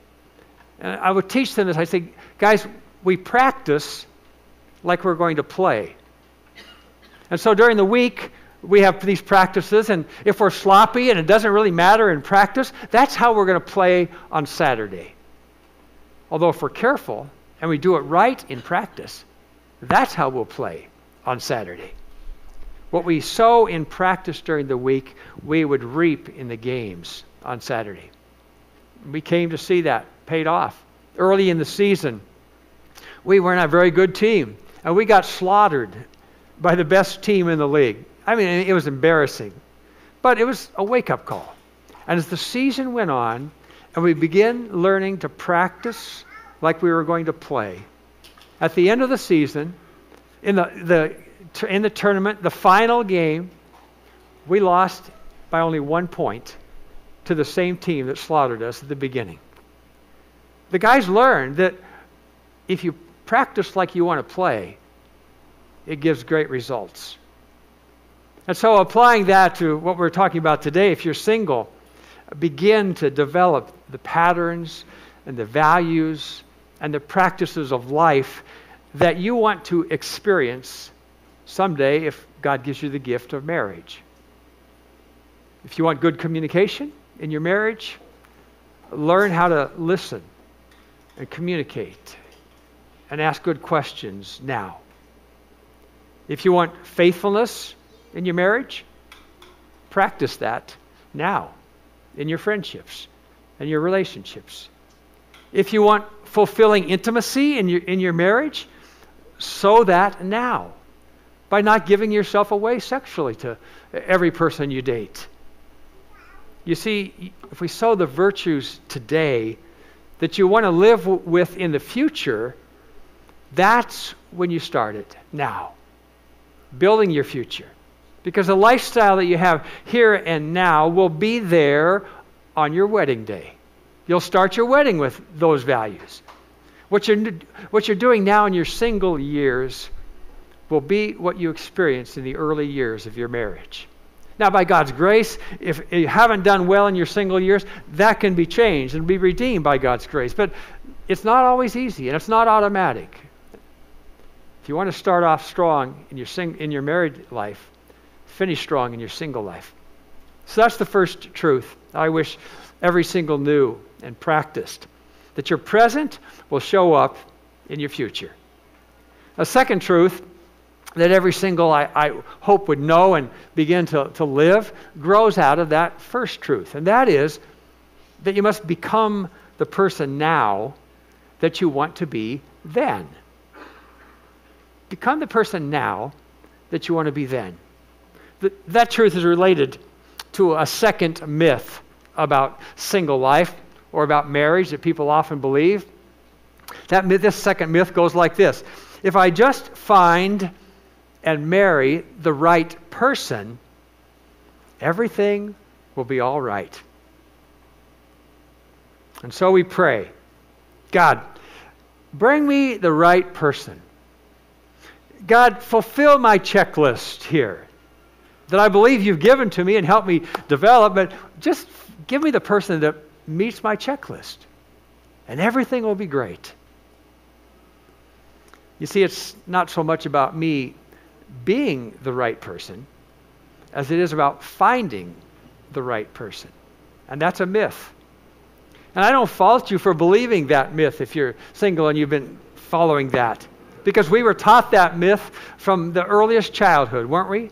And 0.79 0.99
I 0.99 1.11
would 1.11 1.29
teach 1.29 1.55
them 1.55 1.67
this. 1.67 1.77
I 1.77 1.85
say, 1.85 2.09
guys, 2.37 2.67
we 3.03 3.17
practice 3.17 4.05
like 4.83 5.03
we're 5.03 5.15
going 5.15 5.37
to 5.37 5.43
play. 5.43 5.95
And 7.29 7.39
so 7.39 7.53
during 7.53 7.77
the 7.77 7.85
week, 7.85 8.31
we 8.61 8.81
have 8.81 9.05
these 9.05 9.21
practices, 9.21 9.89
and 9.89 10.05
if 10.25 10.39
we're 10.39 10.49
sloppy 10.49 11.11
and 11.11 11.19
it 11.19 11.27
doesn't 11.27 11.51
really 11.51 11.71
matter 11.71 12.11
in 12.11 12.21
practice, 12.21 12.73
that's 12.89 13.13
how 13.13 13.33
we're 13.33 13.45
going 13.45 13.59
to 13.59 13.65
play 13.65 14.09
on 14.31 14.45
Saturday. 14.45 15.13
Although, 16.31 16.49
if 16.49 16.61
we're 16.61 16.69
careful 16.69 17.29
and 17.61 17.69
we 17.69 17.77
do 17.77 17.95
it 17.95 18.01
right 18.01 18.43
in 18.49 18.61
practice, 18.61 19.23
that's 19.81 20.13
how 20.13 20.29
we'll 20.29 20.45
play 20.45 20.87
on 21.25 21.39
Saturday. 21.39 21.91
What 22.91 23.05
we 23.05 23.19
sow 23.21 23.65
in 23.65 23.85
practice 23.85 24.41
during 24.41 24.67
the 24.67 24.77
week, 24.77 25.15
we 25.43 25.65
would 25.65 25.83
reap 25.83 26.29
in 26.29 26.47
the 26.47 26.55
games 26.55 27.23
on 27.43 27.61
Saturday. 27.61 28.09
We 29.09 29.21
came 29.21 29.49
to 29.51 29.57
see 29.57 29.81
that 29.81 30.05
paid 30.25 30.47
off. 30.47 30.81
Early 31.17 31.49
in 31.49 31.57
the 31.57 31.65
season, 31.65 32.21
we 33.23 33.39
weren't 33.39 33.63
a 33.63 33.67
very 33.67 33.91
good 33.91 34.15
team, 34.15 34.57
and 34.83 34.95
we 34.95 35.05
got 35.05 35.25
slaughtered 35.25 35.93
by 36.59 36.75
the 36.75 36.85
best 36.85 37.21
team 37.21 37.49
in 37.49 37.57
the 37.59 37.67
league. 37.67 38.05
I 38.25 38.35
mean, 38.35 38.47
it 38.47 38.73
was 38.73 38.87
embarrassing, 38.87 39.53
but 40.21 40.39
it 40.39 40.45
was 40.45 40.69
a 40.75 40.83
wake 40.83 41.09
up 41.09 41.25
call. 41.25 41.55
And 42.07 42.17
as 42.17 42.27
the 42.27 42.37
season 42.37 42.93
went 42.93 43.11
on, 43.11 43.51
and 43.95 44.03
we 44.03 44.13
began 44.13 44.81
learning 44.81 45.19
to 45.19 45.29
practice 45.29 46.23
like 46.65 46.81
we 46.81 46.91
were 46.91 47.03
going 47.03 47.25
to 47.25 47.33
play, 47.33 47.79
at 48.59 48.73
the 48.73 48.89
end 48.89 49.03
of 49.03 49.09
the 49.09 49.19
season, 49.19 49.75
in 50.41 50.55
the, 50.55 50.71
the, 51.53 51.67
in 51.67 51.83
the 51.83 51.91
tournament, 51.91 52.41
the 52.41 52.49
final 52.49 53.03
game, 53.03 53.51
we 54.47 54.59
lost 54.59 55.03
by 55.51 55.59
only 55.61 55.79
one 55.79 56.07
point 56.07 56.57
to 57.25 57.35
the 57.35 57.45
same 57.45 57.77
team 57.77 58.07
that 58.07 58.17
slaughtered 58.17 58.63
us 58.63 58.81
at 58.81 58.89
the 58.89 58.95
beginning. 58.95 59.37
The 60.71 60.79
guys 60.79 61.07
learned 61.07 61.57
that 61.57 61.75
if 62.67 62.83
you 62.83 62.95
practice 63.27 63.75
like 63.75 63.93
you 63.93 64.03
want 64.03 64.27
to 64.27 64.33
play, 64.33 64.77
it 65.85 65.99
gives 65.99 66.23
great 66.23 66.49
results. 66.49 67.15
And 68.47 68.57
so, 68.57 68.77
applying 68.77 69.25
that 69.25 69.55
to 69.55 69.77
what 69.77 69.97
we're 69.97 70.09
talking 70.09 70.39
about 70.39 70.63
today, 70.63 70.91
if 70.91 71.05
you're 71.05 71.13
single, 71.13 71.69
begin 72.39 72.95
to 72.95 73.11
develop 73.11 73.71
the 73.89 73.99
patterns 73.99 74.83
and 75.27 75.37
the 75.37 75.45
values 75.45 76.43
and 76.79 76.93
the 76.93 76.99
practices 76.99 77.71
of 77.71 77.91
life 77.91 78.43
that 78.95 79.17
you 79.17 79.35
want 79.35 79.65
to 79.65 79.83
experience 79.83 80.91
someday 81.45 82.05
if 82.05 82.25
God 82.41 82.63
gives 82.63 82.81
you 82.81 82.89
the 82.89 82.99
gift 82.99 83.33
of 83.33 83.45
marriage. 83.45 84.01
If 85.65 85.77
you 85.77 85.83
want 85.83 85.99
good 85.99 86.19
communication 86.19 86.91
in 87.19 87.31
your 87.31 87.41
marriage, 87.41 87.97
learn 88.91 89.31
how 89.31 89.47
to 89.47 89.71
listen 89.77 90.21
and 91.17 91.29
communicate 91.29 92.17
and 93.09 93.21
ask 93.21 93.41
good 93.43 93.61
questions 93.61 94.39
now. 94.43 94.79
If 96.27 96.45
you 96.45 96.51
want 96.51 96.85
faithfulness 96.85 97.75
in 98.13 98.25
your 98.25 98.35
marriage, 98.35 98.83
practice 99.89 100.37
that 100.37 100.75
now 101.13 101.51
in 102.17 102.29
your 102.29 102.37
friendships 102.37 103.07
and 103.59 103.69
your 103.69 103.79
relationships. 103.79 104.69
If 105.55 105.71
you 105.71 105.81
want 105.81 106.05
fulfilling 106.25 106.89
intimacy 106.89 107.57
in 107.57 107.69
your, 107.69 107.79
in 107.79 108.01
your 108.01 108.11
marriage, 108.11 108.67
sow 109.39 109.85
that 109.85 110.21
now 110.21 110.73
by 111.47 111.61
not 111.61 111.85
giving 111.85 112.11
yourself 112.11 112.51
away 112.51 112.79
sexually 112.79 113.35
to 113.35 113.57
every 113.93 114.31
person 114.31 114.69
you 114.69 114.81
date. 114.81 115.27
You 116.65 116.75
see, 116.75 117.33
if 117.53 117.61
we 117.61 117.69
sow 117.69 117.95
the 117.95 118.05
virtues 118.05 118.81
today 118.89 119.57
that 120.19 120.37
you 120.37 120.45
want 120.45 120.65
to 120.65 120.71
live 120.71 121.07
with 121.07 121.55
in 121.55 121.71
the 121.71 121.79
future, 121.79 122.53
that's 123.53 124.13
when 124.31 124.51
you 124.51 124.59
start 124.59 124.97
it 124.97 125.15
now. 125.31 125.71
Building 126.77 127.11
your 127.11 127.23
future. 127.23 127.69
Because 128.23 128.47
the 128.47 128.57
lifestyle 128.57 129.15
that 129.17 129.25
you 129.25 129.37
have 129.37 129.65
here 129.85 130.15
and 130.15 130.53
now 130.53 130.89
will 130.89 131.07
be 131.07 131.39
there 131.39 132.05
on 132.57 132.73
your 132.73 132.87
wedding 132.87 133.23
day. 133.23 133.54
You'll 134.07 134.19
start 134.19 134.57
your 134.57 134.67
wedding 134.67 134.97
with 134.97 135.19
those 135.37 135.63
values. 135.63 136.21
What 136.89 137.07
you're, 137.07 137.31
what 137.71 137.87
you're 137.87 137.95
doing 137.95 138.23
now 138.23 138.45
in 138.45 138.53
your 138.53 138.65
single 138.65 139.19
years 139.19 139.89
will 140.69 140.81
be 140.81 141.13
what 141.13 141.39
you 141.39 141.49
experienced 141.49 142.17
in 142.17 142.23
the 142.23 142.35
early 142.35 142.67
years 142.67 143.07
of 143.07 143.17
your 143.17 143.27
marriage. 143.27 143.87
Now, 144.37 144.49
by 144.49 144.65
God's 144.65 144.91
grace, 144.91 145.37
if 145.59 145.81
you 145.91 146.07
haven't 146.07 146.43
done 146.43 146.67
well 146.67 146.87
in 146.87 146.95
your 146.95 147.05
single 147.05 147.39
years, 147.39 147.65
that 147.93 148.19
can 148.19 148.35
be 148.35 148.45
changed 148.45 148.93
and 148.93 149.07
be 149.07 149.17
redeemed 149.17 149.63
by 149.63 149.77
God's 149.77 150.07
grace. 150.07 150.33
But 150.33 150.51
it's 151.07 151.23
not 151.23 151.45
always 151.45 151.75
easy 151.75 152.09
and 152.09 152.15
it's 152.15 152.27
not 152.27 152.47
automatic. 152.47 153.17
If 154.63 154.69
you 154.69 154.75
want 154.75 154.91
to 154.91 154.97
start 154.97 155.23
off 155.23 155.45
strong 155.45 156.05
in 156.11 156.17
your, 156.17 156.25
sing- 156.25 156.57
in 156.57 156.71
your 156.71 156.81
married 156.81 157.31
life, 157.31 157.69
finish 158.25 158.59
strong 158.59 158.93
in 158.93 158.99
your 158.99 159.09
single 159.09 159.43
life. 159.43 159.73
So 160.47 160.61
that's 160.61 160.77
the 160.77 160.85
first 160.85 161.33
truth 161.33 161.75
I 161.93 162.09
wish 162.09 162.37
every 162.81 163.03
single 163.03 163.37
knew 163.37 163.79
and 164.01 164.19
practiced 164.19 164.87
that 165.35 165.49
your 165.49 165.59
present 165.59 166.19
will 166.49 166.59
show 166.59 166.93
up 166.93 167.17
in 167.69 167.79
your 167.79 167.89
future. 167.89 168.31
A 169.37 169.45
second 169.45 169.81
truth 169.81 170.21
that 170.95 171.11
every 171.11 171.33
single 171.33 171.71
I, 171.71 171.89
I, 171.93 172.21
hope 172.39 172.69
would 172.69 172.79
know 172.79 173.15
and 173.15 173.29
begin 173.53 173.85
to, 173.87 174.11
to 174.15 174.23
live 174.23 174.71
grows 174.99 175.37
out 175.37 175.59
of 175.59 175.69
that 175.69 175.99
first 175.99 176.39
truth. 176.39 176.73
And 176.73 176.87
that 176.87 177.09
is 177.09 177.39
that 178.23 178.35
you 178.35 178.41
must 178.41 178.65
become 178.65 179.29
the 179.57 179.65
person 179.65 180.17
now 180.17 180.73
that 181.41 181.59
you 181.59 181.67
want 181.67 181.97
to 181.97 182.07
be 182.07 182.39
then. 182.63 183.07
Become 184.87 185.19
the 185.19 185.27
person 185.27 185.69
now 185.69 186.13
that 186.69 186.87
you 186.87 186.95
want 186.95 187.07
to 187.07 187.11
be 187.11 187.25
then. 187.25 187.57
The, 188.39 188.53
that 188.67 188.89
truth 188.89 189.15
is 189.15 189.25
related 189.25 189.77
to 190.33 190.55
a 190.55 190.65
second 190.65 191.25
myth 191.27 191.81
about 192.17 192.59
single 192.75 193.19
life 193.19 193.53
or 193.91 194.03
about 194.03 194.29
marriage 194.29 194.71
that 194.71 194.81
people 194.81 195.09
often 195.09 195.39
believe. 195.39 195.85
That 196.87 197.07
this 197.07 197.35
second 197.35 197.71
myth 197.71 197.93
goes 197.93 198.15
like 198.15 198.35
this 198.35 198.63
If 199.03 199.15
I 199.15 199.29
just 199.29 199.69
find 199.75 200.49
and 201.23 201.49
marry 201.49 202.05
the 202.19 202.33
right 202.33 202.75
person, 202.89 203.57
everything 204.79 205.55
will 205.95 206.03
be 206.03 206.19
all 206.19 206.41
right. 206.41 206.81
And 209.23 209.33
so 209.33 209.51
we 209.51 209.63
pray 209.63 210.09
God, 210.91 211.21
bring 212.13 212.47
me 212.47 212.77
the 212.77 212.91
right 212.91 213.33
person. 213.33 213.81
God, 215.25 215.63
fulfill 215.63 216.19
my 216.19 216.37
checklist 216.37 217.23
here 217.23 217.65
that 218.49 218.59
I 218.59 218.69
believe 218.69 219.03
you've 219.03 219.19
given 219.19 219.49
to 219.51 219.63
me 219.63 219.77
and 219.77 219.85
help 219.85 220.05
me 220.05 220.21
develop, 220.47 220.93
but 220.93 221.11
just 221.39 221.67
give 222.07 222.21
me 222.21 222.31
the 222.31 222.41
person 222.41 222.81
that 222.81 222.95
meets 223.27 223.63
my 223.63 223.75
checklist, 223.75 224.37
and 225.27 225.39
everything 225.39 225.83
will 225.83 225.95
be 225.95 226.05
great. 226.05 226.53
You 228.79 228.87
see, 228.87 229.03
it's 229.03 229.35
not 229.47 229.69
so 229.69 229.83
much 229.83 230.05
about 230.05 230.35
me 230.35 230.75
being 231.43 231.97
the 232.03 232.11
right 232.11 232.39
person 232.39 232.85
as 233.73 233.91
it 233.91 233.99
is 233.99 234.13
about 234.13 234.43
finding 234.43 235.15
the 235.73 235.81
right 235.81 236.11
person. 236.13 236.51
And 237.07 237.21
that's 237.21 237.39
a 237.39 237.45
myth. 237.45 237.93
And 238.95 239.03
I 239.03 239.11
don't 239.11 239.29
fault 239.29 239.71
you 239.71 239.77
for 239.77 239.93
believing 239.93 240.47
that 240.47 240.73
myth 240.73 241.01
if 241.01 241.15
you're 241.15 241.35
single 241.53 241.89
and 241.89 241.97
you've 241.97 242.09
been 242.09 242.37
following 242.55 243.09
that. 243.09 243.45
Because 243.83 244.09
we 244.09 244.23
were 244.23 244.33
taught 244.33 244.71
that 244.71 244.97
myth 244.97 245.21
from 245.57 245.93
the 245.93 246.03
earliest 246.03 246.53
childhood, 246.53 247.05
weren't 247.05 247.29
we? 247.29 247.51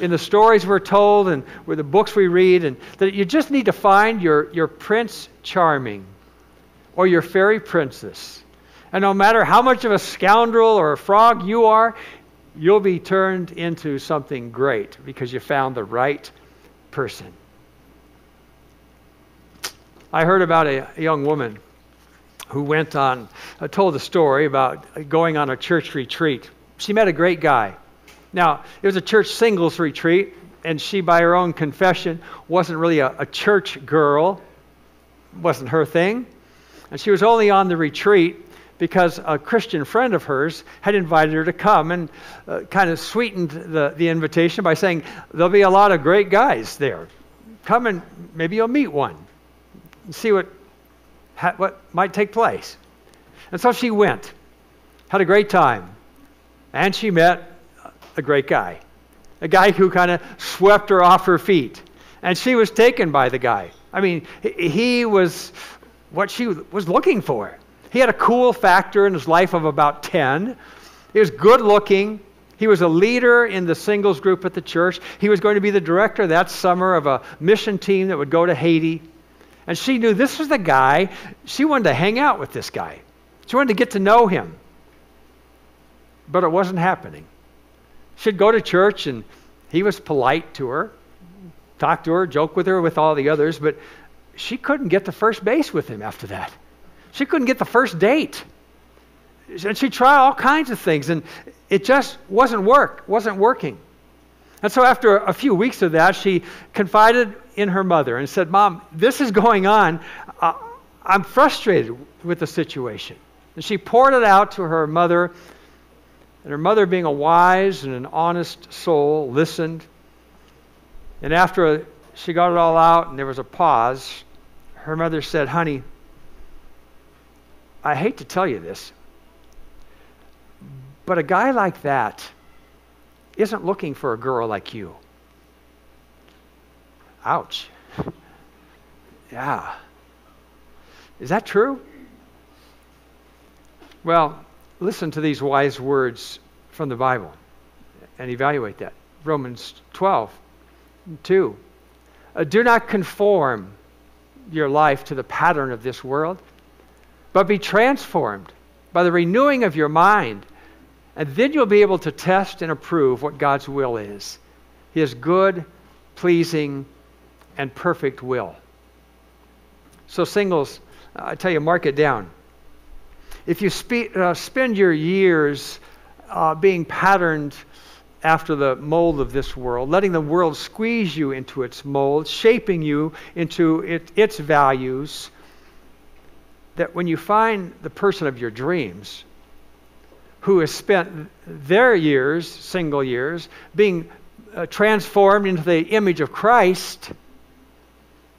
In 0.00 0.10
the 0.10 0.18
stories 0.18 0.66
we're 0.66 0.80
told 0.80 1.28
and 1.28 1.42
with 1.64 1.78
the 1.78 1.84
books 1.84 2.14
we 2.14 2.28
read, 2.28 2.64
and 2.64 2.76
that 2.98 3.14
you 3.14 3.24
just 3.24 3.50
need 3.50 3.66
to 3.66 3.72
find 3.72 4.20
your, 4.20 4.52
your 4.52 4.68
prince 4.68 5.28
charming 5.42 6.04
or 6.94 7.06
your 7.06 7.22
fairy 7.22 7.60
princess. 7.60 8.42
And 8.92 9.02
no 9.02 9.14
matter 9.14 9.44
how 9.44 9.62
much 9.62 9.84
of 9.84 9.92
a 9.92 9.98
scoundrel 9.98 10.76
or 10.76 10.92
a 10.92 10.98
frog 10.98 11.46
you 11.46 11.66
are, 11.66 11.94
you'll 12.56 12.80
be 12.80 12.98
turned 12.98 13.52
into 13.52 13.98
something 13.98 14.50
great 14.50 14.96
because 15.04 15.32
you 15.32 15.40
found 15.40 15.74
the 15.74 15.84
right 15.84 16.30
person. 16.90 17.32
I 20.12 20.24
heard 20.24 20.42
about 20.42 20.66
a 20.66 20.88
young 20.96 21.26
woman 21.26 21.58
who 22.48 22.62
went 22.62 22.94
on, 22.96 23.28
uh, 23.60 23.68
told 23.68 23.96
a 23.96 24.00
story 24.00 24.46
about 24.46 25.08
going 25.08 25.36
on 25.36 25.50
a 25.50 25.56
church 25.56 25.94
retreat. 25.94 26.48
She 26.78 26.92
met 26.92 27.08
a 27.08 27.12
great 27.12 27.40
guy. 27.40 27.74
Now, 28.36 28.64
it 28.82 28.86
was 28.86 28.96
a 28.96 29.00
church 29.00 29.28
singles 29.28 29.78
retreat, 29.78 30.34
and 30.62 30.78
she, 30.78 31.00
by 31.00 31.22
her 31.22 31.34
own 31.34 31.54
confession, 31.54 32.20
wasn't 32.48 32.78
really 32.78 32.98
a, 32.98 33.14
a 33.20 33.24
church 33.24 33.84
girl, 33.86 34.42
wasn't 35.40 35.70
her 35.70 35.86
thing. 35.86 36.26
And 36.90 37.00
she 37.00 37.10
was 37.10 37.22
only 37.22 37.48
on 37.48 37.68
the 37.68 37.78
retreat 37.78 38.36
because 38.76 39.18
a 39.24 39.38
Christian 39.38 39.86
friend 39.86 40.12
of 40.12 40.24
hers 40.24 40.64
had 40.82 40.94
invited 40.94 41.32
her 41.32 41.44
to 41.44 41.54
come 41.54 41.90
and 41.90 42.10
uh, 42.46 42.60
kind 42.70 42.90
of 42.90 43.00
sweetened 43.00 43.52
the, 43.52 43.94
the 43.96 44.10
invitation 44.10 44.62
by 44.64 44.74
saying, 44.74 45.04
There'll 45.32 45.48
be 45.48 45.62
a 45.62 45.70
lot 45.70 45.90
of 45.90 46.02
great 46.02 46.28
guys 46.28 46.76
there. 46.76 47.08
Come 47.64 47.86
and 47.86 48.02
maybe 48.34 48.56
you'll 48.56 48.68
meet 48.68 48.88
one. 48.88 49.16
and 50.04 50.14
See 50.14 50.30
what 50.30 50.46
what 51.56 51.80
might 51.94 52.12
take 52.12 52.32
place. 52.32 52.76
And 53.50 53.58
so 53.58 53.72
she 53.72 53.90
went, 53.90 54.30
had 55.08 55.22
a 55.22 55.24
great 55.24 55.48
time, 55.48 55.88
and 56.74 56.94
she 56.94 57.10
met 57.10 57.55
a 58.18 58.22
great 58.22 58.46
guy, 58.46 58.80
a 59.40 59.48
guy 59.48 59.70
who 59.70 59.90
kind 59.90 60.10
of 60.10 60.22
swept 60.38 60.90
her 60.90 61.02
off 61.02 61.26
her 61.26 61.38
feet. 61.38 61.82
And 62.22 62.36
she 62.36 62.54
was 62.54 62.70
taken 62.70 63.12
by 63.12 63.28
the 63.28 63.38
guy. 63.38 63.70
I 63.92 64.00
mean, 64.00 64.26
he 64.42 65.04
was 65.04 65.52
what 66.10 66.30
she 66.30 66.46
was 66.46 66.88
looking 66.88 67.20
for. 67.20 67.56
He 67.90 67.98
had 67.98 68.08
a 68.08 68.14
cool 68.14 68.52
factor 68.52 69.06
in 69.06 69.14
his 69.14 69.28
life 69.28 69.54
of 69.54 69.64
about 69.64 70.02
10. 70.02 70.56
He 71.12 71.20
was 71.20 71.30
good 71.30 71.60
looking. 71.60 72.20
He 72.58 72.66
was 72.66 72.80
a 72.80 72.88
leader 72.88 73.44
in 73.44 73.66
the 73.66 73.74
singles 73.74 74.20
group 74.20 74.44
at 74.44 74.54
the 74.54 74.60
church. 74.60 75.00
He 75.20 75.28
was 75.28 75.40
going 75.40 75.56
to 75.56 75.60
be 75.60 75.70
the 75.70 75.80
director 75.80 76.26
that 76.28 76.50
summer 76.50 76.94
of 76.94 77.06
a 77.06 77.22
mission 77.38 77.78
team 77.78 78.08
that 78.08 78.18
would 78.18 78.30
go 78.30 78.46
to 78.46 78.54
Haiti. 78.54 79.02
And 79.66 79.76
she 79.76 79.98
knew 79.98 80.14
this 80.14 80.38
was 80.38 80.48
the 80.48 80.58
guy. 80.58 81.10
She 81.44 81.64
wanted 81.64 81.84
to 81.84 81.94
hang 81.94 82.18
out 82.18 82.38
with 82.38 82.52
this 82.52 82.70
guy, 82.70 83.00
she 83.46 83.56
wanted 83.56 83.68
to 83.68 83.74
get 83.74 83.92
to 83.92 83.98
know 83.98 84.26
him. 84.26 84.54
But 86.28 86.44
it 86.44 86.48
wasn't 86.48 86.80
happening. 86.80 87.24
She'd 88.16 88.38
go 88.38 88.50
to 88.50 88.60
church, 88.60 89.06
and 89.06 89.24
he 89.70 89.82
was 89.82 90.00
polite 90.00 90.54
to 90.54 90.68
her, 90.68 90.90
talk 91.78 92.04
to 92.04 92.12
her, 92.12 92.26
joke 92.26 92.56
with 92.56 92.66
her, 92.66 92.80
with 92.80 92.98
all 92.98 93.14
the 93.14 93.30
others, 93.30 93.58
but 93.58 93.76
she 94.36 94.56
couldn't 94.56 94.88
get 94.88 95.04
to 95.06 95.12
first 95.12 95.44
base 95.44 95.72
with 95.72 95.88
him 95.88 96.02
after 96.02 96.28
that. 96.28 96.52
She 97.12 97.24
couldn't 97.24 97.46
get 97.46 97.58
the 97.58 97.64
first 97.64 97.98
date. 97.98 98.42
And 99.64 99.76
she 99.78 99.90
tried 99.90 100.16
all 100.16 100.34
kinds 100.34 100.70
of 100.70 100.78
things, 100.80 101.08
and 101.08 101.22
it 101.70 101.84
just 101.84 102.16
wasn't 102.28 102.64
work, 102.64 103.04
wasn't 103.06 103.36
working. 103.36 103.78
And 104.62 104.72
so 104.72 104.84
after 104.84 105.16
a 105.16 105.32
few 105.32 105.54
weeks 105.54 105.82
of 105.82 105.92
that, 105.92 106.16
she 106.16 106.42
confided 106.72 107.34
in 107.54 107.68
her 107.68 107.84
mother 107.84 108.16
and 108.16 108.28
said, 108.28 108.50
Mom, 108.50 108.82
this 108.92 109.20
is 109.20 109.30
going 109.30 109.66
on. 109.66 110.00
Uh, 110.40 110.54
I'm 111.02 111.22
frustrated 111.22 111.96
with 112.24 112.38
the 112.40 112.46
situation. 112.46 113.16
And 113.54 113.64
she 113.64 113.78
poured 113.78 114.14
it 114.14 114.24
out 114.24 114.52
to 114.52 114.62
her 114.62 114.86
mother. 114.86 115.32
And 116.46 116.52
her 116.52 116.58
mother, 116.58 116.86
being 116.86 117.04
a 117.04 117.10
wise 117.10 117.82
and 117.82 117.92
an 117.92 118.06
honest 118.06 118.72
soul, 118.72 119.32
listened. 119.32 119.84
And 121.20 121.34
after 121.34 121.88
she 122.14 122.34
got 122.34 122.52
it 122.52 122.56
all 122.56 122.76
out 122.76 123.08
and 123.08 123.18
there 123.18 123.26
was 123.26 123.40
a 123.40 123.44
pause, 123.44 124.22
her 124.76 124.94
mother 124.94 125.22
said, 125.22 125.48
Honey, 125.48 125.82
I 127.82 127.96
hate 127.96 128.18
to 128.18 128.24
tell 128.24 128.46
you 128.46 128.60
this, 128.60 128.92
but 131.04 131.18
a 131.18 131.24
guy 131.24 131.50
like 131.50 131.82
that 131.82 132.24
isn't 133.36 133.64
looking 133.64 133.94
for 133.94 134.12
a 134.12 134.16
girl 134.16 134.46
like 134.46 134.72
you. 134.72 134.94
Ouch. 137.24 137.68
Yeah. 139.32 139.74
Is 141.18 141.30
that 141.30 141.44
true? 141.44 141.80
Well, 144.04 144.45
listen 144.80 145.10
to 145.12 145.20
these 145.20 145.40
wise 145.40 145.80
words 145.80 146.38
from 146.70 146.88
the 146.88 146.96
Bible 146.96 147.32
and 148.18 148.30
evaluate 148.30 148.78
that. 148.78 148.92
Romans 149.24 149.74
12, 149.94 150.30
2. 151.22 151.56
Uh, 152.34 152.44
do 152.44 152.62
not 152.62 152.88
conform 152.88 153.72
your 154.50 154.68
life 154.68 155.04
to 155.04 155.14
the 155.14 155.24
pattern 155.24 155.72
of 155.72 155.82
this 155.82 156.04
world, 156.04 156.40
but 157.32 157.44
be 157.44 157.58
transformed 157.58 158.52
by 158.92 159.02
the 159.02 159.12
renewing 159.12 159.64
of 159.64 159.74
your 159.74 159.88
mind. 159.88 160.46
And 161.16 161.28
then 161.34 161.52
you'll 161.52 161.66
be 161.66 161.82
able 161.82 161.98
to 162.00 162.12
test 162.12 162.62
and 162.62 162.70
approve 162.70 163.22
what 163.22 163.38
God's 163.38 163.68
will 163.68 163.96
is 163.96 164.38
His 164.92 165.14
good, 165.14 165.64
pleasing, 166.14 166.86
and 167.58 167.74
perfect 167.74 168.22
will. 168.22 168.54
So, 170.08 170.24
singles, 170.24 170.78
I 171.14 171.34
tell 171.34 171.50
you, 171.50 171.60
mark 171.60 171.86
it 171.86 171.96
down. 171.96 172.30
If 173.46 173.62
you 173.62 173.70
spe- 173.70 174.16
uh, 174.16 174.34
spend 174.34 174.76
your 174.76 174.92
years 174.92 175.78
uh, 176.28 176.54
being 176.54 176.84
patterned 176.84 177.54
after 178.22 178.56
the 178.56 178.74
mold 178.74 179.20
of 179.20 179.32
this 179.32 179.56
world, 179.56 179.88
letting 179.88 180.10
the 180.10 180.20
world 180.20 180.56
squeeze 180.56 181.16
you 181.16 181.30
into 181.30 181.62
its 181.62 181.84
mold, 181.84 182.26
shaping 182.26 182.82
you 182.82 183.12
into 183.36 183.80
it, 183.80 184.10
its 184.16 184.38
values, 184.38 185.30
that 186.74 186.94
when 186.94 187.06
you 187.06 187.16
find 187.16 187.72
the 187.82 187.90
person 187.90 188.26
of 188.26 188.38
your 188.40 188.50
dreams, 188.50 189.24
who 190.40 190.58
has 190.60 190.72
spent 190.72 191.28
their 191.46 191.94
years, 191.94 192.48
single 192.48 193.02
years, 193.02 193.48
being 193.74 194.08
uh, 194.54 194.66
transformed 194.66 195.46
into 195.46 195.62
the 195.62 195.80
image 195.80 196.20
of 196.20 196.32
Christ, 196.32 197.12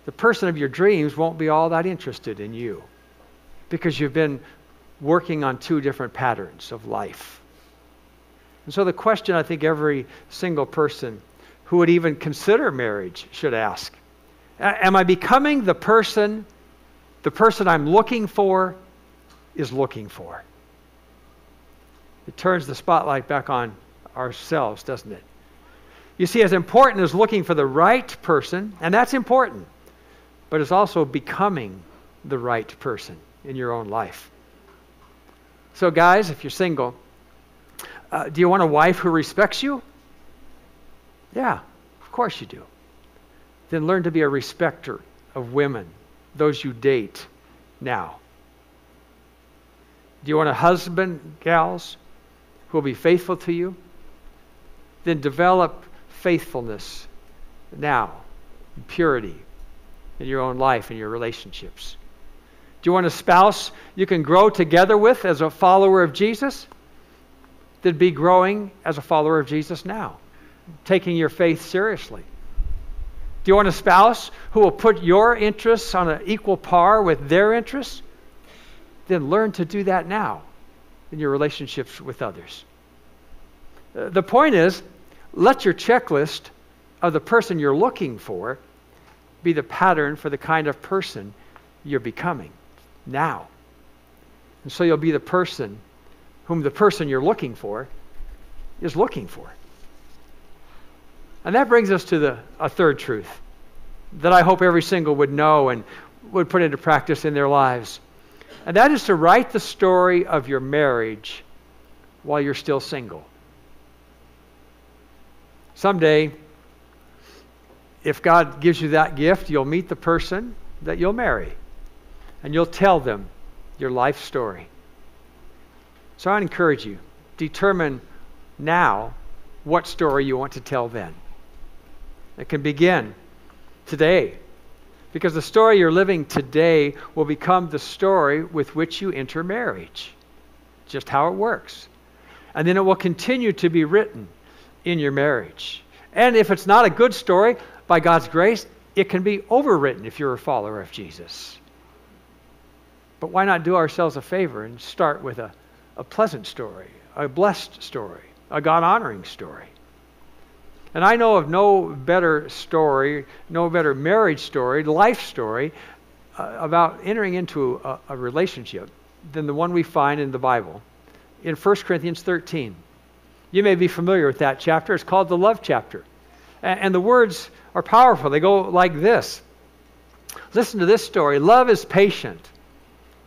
the 0.06 0.12
person 0.12 0.50
of 0.50 0.58
your 0.58 0.70
dreams 0.70 1.16
won't 1.16 1.38
be 1.38 1.50
all 1.50 1.70
that 1.70 1.86
interested 1.86 2.40
in 2.40 2.54
you 2.54 2.84
because 3.70 4.00
you've 4.00 4.14
been 4.14 4.40
working 5.02 5.44
on 5.44 5.58
two 5.58 5.82
different 5.82 6.14
patterns 6.14 6.72
of 6.72 6.88
life. 6.88 7.40
And 8.66 8.74
so, 8.74 8.84
the 8.84 8.94
question 8.94 9.36
I 9.36 9.44
think 9.44 9.64
every 9.64 10.06
single 10.30 10.66
person 10.66 11.22
who 11.66 11.78
would 11.78 11.90
even 11.90 12.16
consider 12.16 12.72
marriage 12.72 13.28
should 13.32 13.54
ask 13.54 13.94
Am 14.60 14.96
I 14.96 15.04
becoming 15.04 15.64
the 15.64 15.76
person 15.76 16.46
the 17.24 17.32
person 17.32 17.68
I'm 17.68 17.90
looking 17.90 18.28
for 18.28 18.76
is 19.56 19.72
looking 19.72 20.08
for? 20.08 20.44
It 22.28 22.38
turns 22.38 22.68
the 22.68 22.76
spotlight 22.76 23.28
back 23.28 23.50
on 23.50 23.76
ourselves, 24.16 24.84
doesn't 24.84 25.12
it? 25.12 25.24
You 26.18 26.26
see, 26.26 26.42
as 26.42 26.52
important 26.52 27.04
as 27.04 27.14
looking 27.14 27.44
for 27.44 27.54
the 27.54 27.66
right 27.66 28.16
person, 28.22 28.74
and 28.82 28.94
that's 28.94 29.14
important, 29.14 29.68
but 30.50 30.62
it's 30.62 30.72
also 30.72 31.06
becoming 31.06 31.82
the 32.26 32.38
right 32.38 32.80
person 32.80 33.18
in 33.44 33.56
your 33.56 33.72
own 33.72 33.90
life. 33.90 34.32
So, 35.78 35.92
guys, 35.92 36.32
if 36.32 36.44
you're 36.44 36.50
single, 36.50 36.96
uh, 38.12 38.30
do 38.30 38.42
you 38.42 38.50
want 38.50 38.64
a 38.64 38.66
wife 38.66 38.98
who 38.98 39.12
respects 39.12 39.62
you? 39.62 39.84
Yeah, 41.36 41.60
of 42.02 42.12
course 42.12 42.42
you 42.42 42.48
do. 42.48 42.64
Then 43.70 43.86
learn 43.86 44.02
to 44.02 44.10
be 44.10 44.22
a 44.22 44.28
respecter 44.28 45.00
of 45.36 45.54
women, 45.54 45.86
those 46.34 46.64
you 46.64 46.74
date 46.74 47.28
now. 47.80 48.16
Do 50.24 50.30
you 50.30 50.38
want 50.38 50.50
a 50.50 50.54
husband, 50.56 51.36
gals, 51.42 51.96
who 52.70 52.80
will 52.80 52.84
be 52.84 52.96
faithful 52.96 53.38
to 53.38 53.52
you? 53.52 53.76
Then 55.04 55.22
develop 55.22 55.84
faithfulness 56.10 57.08
now, 57.72 58.24
purity 58.88 59.36
in 60.18 60.26
your 60.26 60.42
own 60.42 60.58
life 60.58 60.90
and 60.90 60.98
your 60.98 61.10
relationships. 61.10 61.97
Do 62.82 62.90
you 62.90 62.94
want 62.94 63.08
a 63.08 63.12
spouse 63.12 63.72
you 63.96 64.06
can 64.06 64.24
grow 64.24 64.50
together 64.50 64.98
with 64.98 65.26
as 65.26 65.42
a 65.42 65.50
follower 65.50 66.04
of 66.04 66.14
Jesus? 66.14 66.68
Then 67.82 67.98
be 67.98 68.12
growing 68.12 68.72
as 68.86 68.98
a 68.98 69.02
follower 69.02 69.40
of 69.40 69.48
Jesus 69.48 69.84
now, 69.86 70.18
taking 70.86 71.16
your 71.16 71.30
faith 71.30 71.64
seriously. 71.64 72.24
Do 73.44 73.52
you 73.52 73.56
want 73.56 73.68
a 73.68 73.72
spouse 73.72 74.30
who 74.52 74.60
will 74.60 74.72
put 74.72 75.02
your 75.04 75.36
interests 75.36 75.96
on 75.96 76.10
an 76.10 76.22
equal 76.26 76.58
par 76.58 77.02
with 77.02 77.30
their 77.30 77.54
interests? 77.54 78.02
Then 79.08 79.30
learn 79.30 79.54
to 79.54 79.66
do 79.66 79.84
that 79.86 80.08
now 80.08 80.44
in 81.12 81.20
your 81.20 81.32
relationships 81.32 82.00
with 82.00 82.22
others. 82.22 82.64
Uh, 83.98 84.10
the 84.10 84.24
point 84.24 84.54
is, 84.54 84.84
let 85.34 85.66
your 85.66 85.74
checklist 85.74 86.42
of 87.02 87.14
the 87.14 87.20
person 87.22 87.58
you're 87.58 87.76
looking 87.76 88.18
for 88.18 88.60
be 89.44 89.54
the 89.54 89.64
pattern 89.64 90.16
for 90.16 90.30
the 90.30 90.38
kind 90.38 90.68
of 90.68 90.82
person 90.82 91.34
you're 91.86 92.00
becoming 92.00 92.52
now. 93.08 93.48
And 94.64 94.72
so 94.72 94.84
you'll 94.84 94.98
be 94.98 95.12
the 95.12 95.20
person 95.20 95.78
whom 96.46 96.62
the 96.62 96.72
person 96.72 97.10
you're 97.10 97.24
looking 97.24 97.56
for 97.56 97.88
is 98.82 98.96
looking 98.96 99.28
for. 99.28 99.50
And 101.46 101.56
that 101.56 101.70
brings 101.70 101.92
us 101.92 102.06
to 102.06 102.20
the, 102.20 102.40
a 102.60 102.70
third 102.70 103.00
truth 103.00 103.30
that 104.14 104.34
I 104.34 104.42
hope 104.42 104.62
every 104.62 104.82
single 104.82 105.16
would 105.16 105.32
know 105.32 105.70
and 105.70 105.84
would 106.32 106.50
put 106.50 106.62
into 106.62 106.78
practice 106.78 107.26
in 107.26 107.34
their 107.34 107.48
lives. 107.48 108.00
And 108.66 108.76
that 108.78 108.92
is 108.92 109.06
to 109.06 109.16
write 109.16 109.52
the 109.52 109.60
story 109.60 110.26
of 110.26 110.48
your 110.48 110.60
marriage 110.60 111.44
while 112.24 112.42
you're 112.42 112.54
still 112.54 112.80
single. 112.80 113.26
Someday, 115.76 116.34
if 118.04 118.22
God 118.22 118.60
gives 118.60 118.82
you 118.82 118.90
that 118.90 119.16
gift, 119.16 119.50
you'll 119.50 119.66
meet 119.66 119.88
the 119.88 119.96
person 119.96 120.56
that 120.82 120.98
you'll 120.98 121.14
marry 121.14 121.54
and 122.44 122.54
you'll 122.54 122.66
tell 122.66 123.00
them 123.00 123.28
your 123.78 123.92
life 123.92 124.24
story. 124.24 124.68
So 126.18 126.32
I 126.32 126.40
encourage 126.40 126.86
you 126.86 126.98
determine 127.38 128.02
now 128.58 129.14
what 129.64 129.86
story 129.86 130.26
you 130.26 130.38
want 130.38 130.54
to 130.54 130.62
tell 130.62 130.90
then. 130.90 131.14
It 132.38 132.50
can 132.50 132.62
begin 132.62 133.14
today 133.86 134.38
because 135.14 135.34
the 135.34 135.42
story 135.42 135.80
you're 135.80 135.92
living 135.92 136.26
today 136.26 136.96
will 137.16 137.26
become 137.26 137.70
the 137.70 137.80
story 137.80 138.44
with 138.44 138.76
which 138.76 139.02
you 139.02 139.12
enter 139.12 139.44
marriage. 139.44 140.12
Just 140.88 141.10
how 141.10 141.28
it 141.28 141.36
works. 141.36 141.88
And 142.54 142.68
then 142.68 142.78
it 142.78 142.86
will 142.86 142.96
continue 142.96 143.54
to 143.54 143.70
be 143.70 143.86
written 143.86 144.28
in 144.84 145.00
your 145.00 145.12
marriage. 145.12 145.84
And 146.14 146.36
if 146.36 146.50
it's 146.50 146.66
not 146.66 146.86
a 146.86 146.90
good 146.90 147.14
story, 147.14 147.58
by 147.88 148.00
God's 148.00 148.28
grace, 148.28 148.66
it 148.96 149.10
can 149.10 149.24
be 149.24 149.40
overwritten 149.40 150.06
if 150.06 150.20
you're 150.20 150.34
a 150.34 150.38
follower 150.38 150.82
of 150.82 150.92
Jesus. 150.92 151.58
But 153.20 153.32
why 153.32 153.46
not 153.46 153.64
do 153.64 153.76
ourselves 153.76 154.18
a 154.18 154.22
favor 154.22 154.64
and 154.64 154.80
start 154.80 155.24
with 155.24 155.40
a, 155.40 155.52
a 155.96 156.04
pleasant 156.04 156.46
story, 156.48 156.90
a 157.16 157.28
blessed 157.28 157.82
story, 157.82 158.24
a 158.52 158.62
God 158.62 158.84
honoring 158.84 159.24
story? 159.24 159.68
And 160.94 161.04
I 161.04 161.16
know 161.16 161.38
of 161.38 161.50
no 161.50 161.88
better 161.88 162.50
story, 162.50 163.26
no 163.50 163.70
better 163.70 163.94
marriage 163.94 164.40
story, 164.40 164.84
life 164.84 165.22
story 165.22 165.74
uh, 166.38 166.58
about 166.60 167.02
entering 167.04 167.34
into 167.34 167.82
a, 167.84 168.00
a 168.10 168.18
relationship 168.18 168.90
than 169.32 169.48
the 169.48 169.54
one 169.54 169.74
we 169.74 169.84
find 169.84 170.20
in 170.20 170.32
the 170.32 170.40
Bible 170.40 170.82
in 171.44 171.56
1 171.56 171.76
Corinthians 171.78 172.22
13. 172.22 172.76
You 173.52 173.64
may 173.64 173.76
be 173.76 173.88
familiar 173.88 174.28
with 174.28 174.40
that 174.40 174.60
chapter. 174.60 174.94
It's 174.94 175.04
called 175.04 175.30
the 175.30 175.38
love 175.38 175.62
chapter. 175.62 176.04
And, 176.62 176.80
and 176.80 176.96
the 176.96 177.00
words 177.00 177.50
are 177.74 177.84
powerful. 177.84 178.30
They 178.30 178.40
go 178.40 178.62
like 178.62 179.00
this 179.00 179.42
Listen 180.54 180.80
to 180.80 180.86
this 180.86 181.06
story 181.06 181.40
Love 181.40 181.70
is 181.70 181.86
patient, 181.86 182.42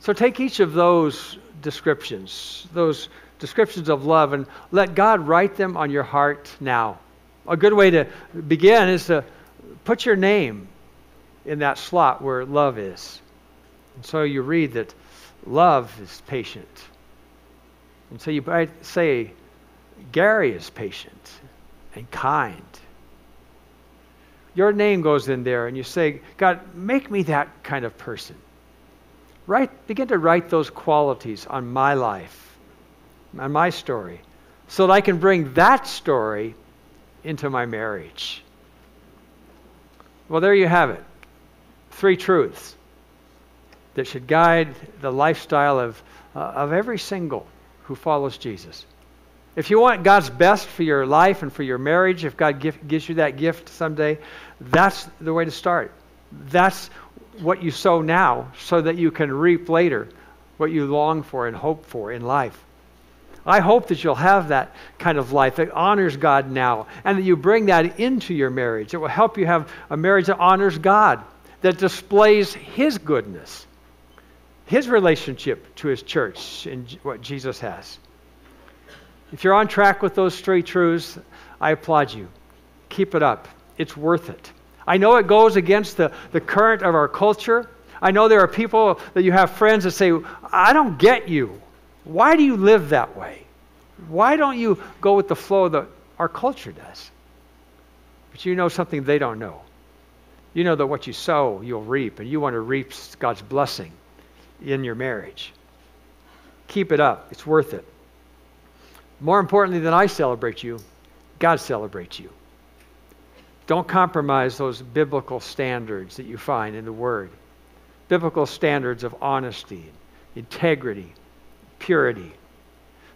So 0.00 0.12
take 0.12 0.40
each 0.40 0.60
of 0.60 0.72
those 0.72 1.38
descriptions, 1.62 2.66
those 2.72 3.08
descriptions 3.38 3.88
of 3.88 4.04
love, 4.04 4.32
and 4.32 4.46
let 4.70 4.94
God 4.94 5.26
write 5.26 5.56
them 5.56 5.76
on 5.76 5.90
your 5.90 6.02
heart 6.02 6.50
now. 6.60 6.98
A 7.46 7.56
good 7.56 7.72
way 7.72 7.90
to 7.90 8.06
begin 8.46 8.88
is 8.88 9.06
to 9.06 9.24
put 9.84 10.04
your 10.04 10.16
name 10.16 10.68
in 11.44 11.60
that 11.60 11.78
slot 11.78 12.22
where 12.22 12.44
love 12.44 12.78
is. 12.78 13.20
And 13.96 14.04
so 14.04 14.22
you 14.22 14.42
read 14.42 14.74
that 14.74 14.94
love 15.46 15.92
is 16.00 16.22
patient. 16.26 16.68
And 18.10 18.20
so 18.20 18.30
you 18.30 18.42
might 18.42 18.84
say, 18.84 19.32
Gary 20.12 20.52
is 20.52 20.70
patient 20.70 21.30
and 21.94 22.10
kind 22.10 22.62
your 24.54 24.72
name 24.72 25.02
goes 25.02 25.28
in 25.28 25.44
there 25.44 25.66
and 25.66 25.76
you 25.76 25.82
say, 25.82 26.20
God, 26.36 26.74
make 26.74 27.10
me 27.10 27.22
that 27.24 27.62
kind 27.62 27.84
of 27.84 27.96
person. 27.96 28.36
Write, 29.46 29.86
begin 29.86 30.08
to 30.08 30.18
write 30.18 30.48
those 30.50 30.70
qualities 30.70 31.46
on 31.46 31.72
my 31.72 31.94
life, 31.94 32.56
on 33.38 33.52
my 33.52 33.70
story, 33.70 34.20
so 34.68 34.86
that 34.86 34.92
I 34.92 35.00
can 35.00 35.18
bring 35.18 35.54
that 35.54 35.86
story 35.86 36.54
into 37.24 37.50
my 37.50 37.66
marriage. 37.66 38.42
Well, 40.28 40.40
there 40.40 40.54
you 40.54 40.68
have 40.68 40.90
it. 40.90 41.02
Three 41.90 42.16
truths 42.16 42.76
that 43.94 44.06
should 44.06 44.26
guide 44.26 44.74
the 45.00 45.10
lifestyle 45.10 45.80
of, 45.80 46.00
uh, 46.34 46.38
of 46.38 46.72
every 46.72 46.98
single 46.98 47.46
who 47.84 47.96
follows 47.96 48.38
Jesus. 48.38 48.86
If 49.56 49.70
you 49.70 49.80
want 49.80 50.04
God's 50.04 50.30
best 50.30 50.68
for 50.68 50.84
your 50.84 51.04
life 51.04 51.42
and 51.42 51.52
for 51.52 51.64
your 51.64 51.78
marriage, 51.78 52.24
if 52.24 52.36
God 52.36 52.60
give, 52.60 52.86
gives 52.86 53.08
you 53.08 53.16
that 53.16 53.36
gift 53.36 53.68
someday, 53.68 54.18
that's 54.60 55.08
the 55.20 55.34
way 55.34 55.44
to 55.44 55.50
start. 55.50 55.92
That's 56.32 56.88
what 57.40 57.62
you 57.62 57.70
sow 57.70 58.02
now 58.02 58.52
so 58.58 58.80
that 58.80 58.96
you 58.96 59.10
can 59.10 59.32
reap 59.32 59.68
later 59.68 60.08
what 60.56 60.70
you 60.70 60.86
long 60.86 61.22
for 61.22 61.46
and 61.46 61.56
hope 61.56 61.86
for 61.86 62.12
in 62.12 62.22
life. 62.22 62.58
I 63.46 63.60
hope 63.60 63.88
that 63.88 64.04
you'll 64.04 64.14
have 64.14 64.48
that 64.48 64.74
kind 64.98 65.16
of 65.16 65.32
life 65.32 65.56
that 65.56 65.70
honors 65.70 66.16
God 66.16 66.50
now 66.50 66.86
and 67.04 67.18
that 67.18 67.22
you 67.22 67.36
bring 67.36 67.66
that 67.66 67.98
into 67.98 68.34
your 68.34 68.50
marriage. 68.50 68.92
It 68.92 68.98
will 68.98 69.08
help 69.08 69.38
you 69.38 69.46
have 69.46 69.72
a 69.88 69.96
marriage 69.96 70.26
that 70.26 70.38
honors 70.38 70.76
God, 70.76 71.24
that 71.62 71.78
displays 71.78 72.52
His 72.52 72.98
goodness, 72.98 73.66
His 74.66 74.88
relationship 74.88 75.74
to 75.76 75.88
His 75.88 76.02
church 76.02 76.66
and 76.66 76.90
what 77.02 77.22
Jesus 77.22 77.60
has. 77.60 77.98
If 79.32 79.44
you're 79.44 79.54
on 79.54 79.68
track 79.68 80.02
with 80.02 80.14
those 80.14 80.38
three 80.38 80.62
truths, 80.62 81.18
I 81.60 81.70
applaud 81.70 82.12
you. 82.12 82.28
Keep 82.90 83.14
it 83.14 83.22
up. 83.22 83.48
It's 83.78 83.96
worth 83.96 84.28
it. 84.28 84.52
I 84.90 84.96
know 84.96 85.18
it 85.18 85.28
goes 85.28 85.54
against 85.54 85.98
the, 85.98 86.10
the 86.32 86.40
current 86.40 86.82
of 86.82 86.96
our 86.96 87.06
culture. 87.06 87.70
I 88.02 88.10
know 88.10 88.26
there 88.26 88.40
are 88.40 88.48
people 88.48 88.98
that 89.14 89.22
you 89.22 89.30
have 89.30 89.52
friends 89.52 89.84
that 89.84 89.92
say, 89.92 90.12
I 90.50 90.72
don't 90.72 90.98
get 90.98 91.28
you. 91.28 91.62
Why 92.02 92.34
do 92.34 92.42
you 92.42 92.56
live 92.56 92.88
that 92.88 93.16
way? 93.16 93.44
Why 94.08 94.34
don't 94.34 94.58
you 94.58 94.82
go 95.00 95.14
with 95.14 95.28
the 95.28 95.36
flow 95.36 95.68
that 95.68 95.86
our 96.18 96.28
culture 96.28 96.72
does? 96.72 97.08
But 98.32 98.44
you 98.44 98.56
know 98.56 98.68
something 98.68 99.04
they 99.04 99.20
don't 99.20 99.38
know. 99.38 99.60
You 100.54 100.64
know 100.64 100.74
that 100.74 100.88
what 100.88 101.06
you 101.06 101.12
sow, 101.12 101.60
you'll 101.60 101.84
reap, 101.84 102.18
and 102.18 102.28
you 102.28 102.40
want 102.40 102.54
to 102.54 102.60
reap 102.60 102.92
God's 103.20 103.42
blessing 103.42 103.92
in 104.60 104.82
your 104.82 104.96
marriage. 104.96 105.52
Keep 106.66 106.90
it 106.90 106.98
up. 106.98 107.28
It's 107.30 107.46
worth 107.46 107.74
it. 107.74 107.84
More 109.20 109.38
importantly 109.38 109.78
than 109.78 109.94
I 109.94 110.06
celebrate 110.06 110.64
you, 110.64 110.80
God 111.38 111.60
celebrates 111.60 112.18
you. 112.18 112.32
Don't 113.70 113.86
compromise 113.86 114.58
those 114.58 114.82
biblical 114.82 115.38
standards 115.38 116.16
that 116.16 116.26
you 116.26 116.36
find 116.36 116.74
in 116.74 116.84
the 116.84 116.92
Word. 116.92 117.30
Biblical 118.08 118.44
standards 118.44 119.04
of 119.04 119.14
honesty, 119.22 119.84
integrity, 120.34 121.12
purity. 121.78 122.32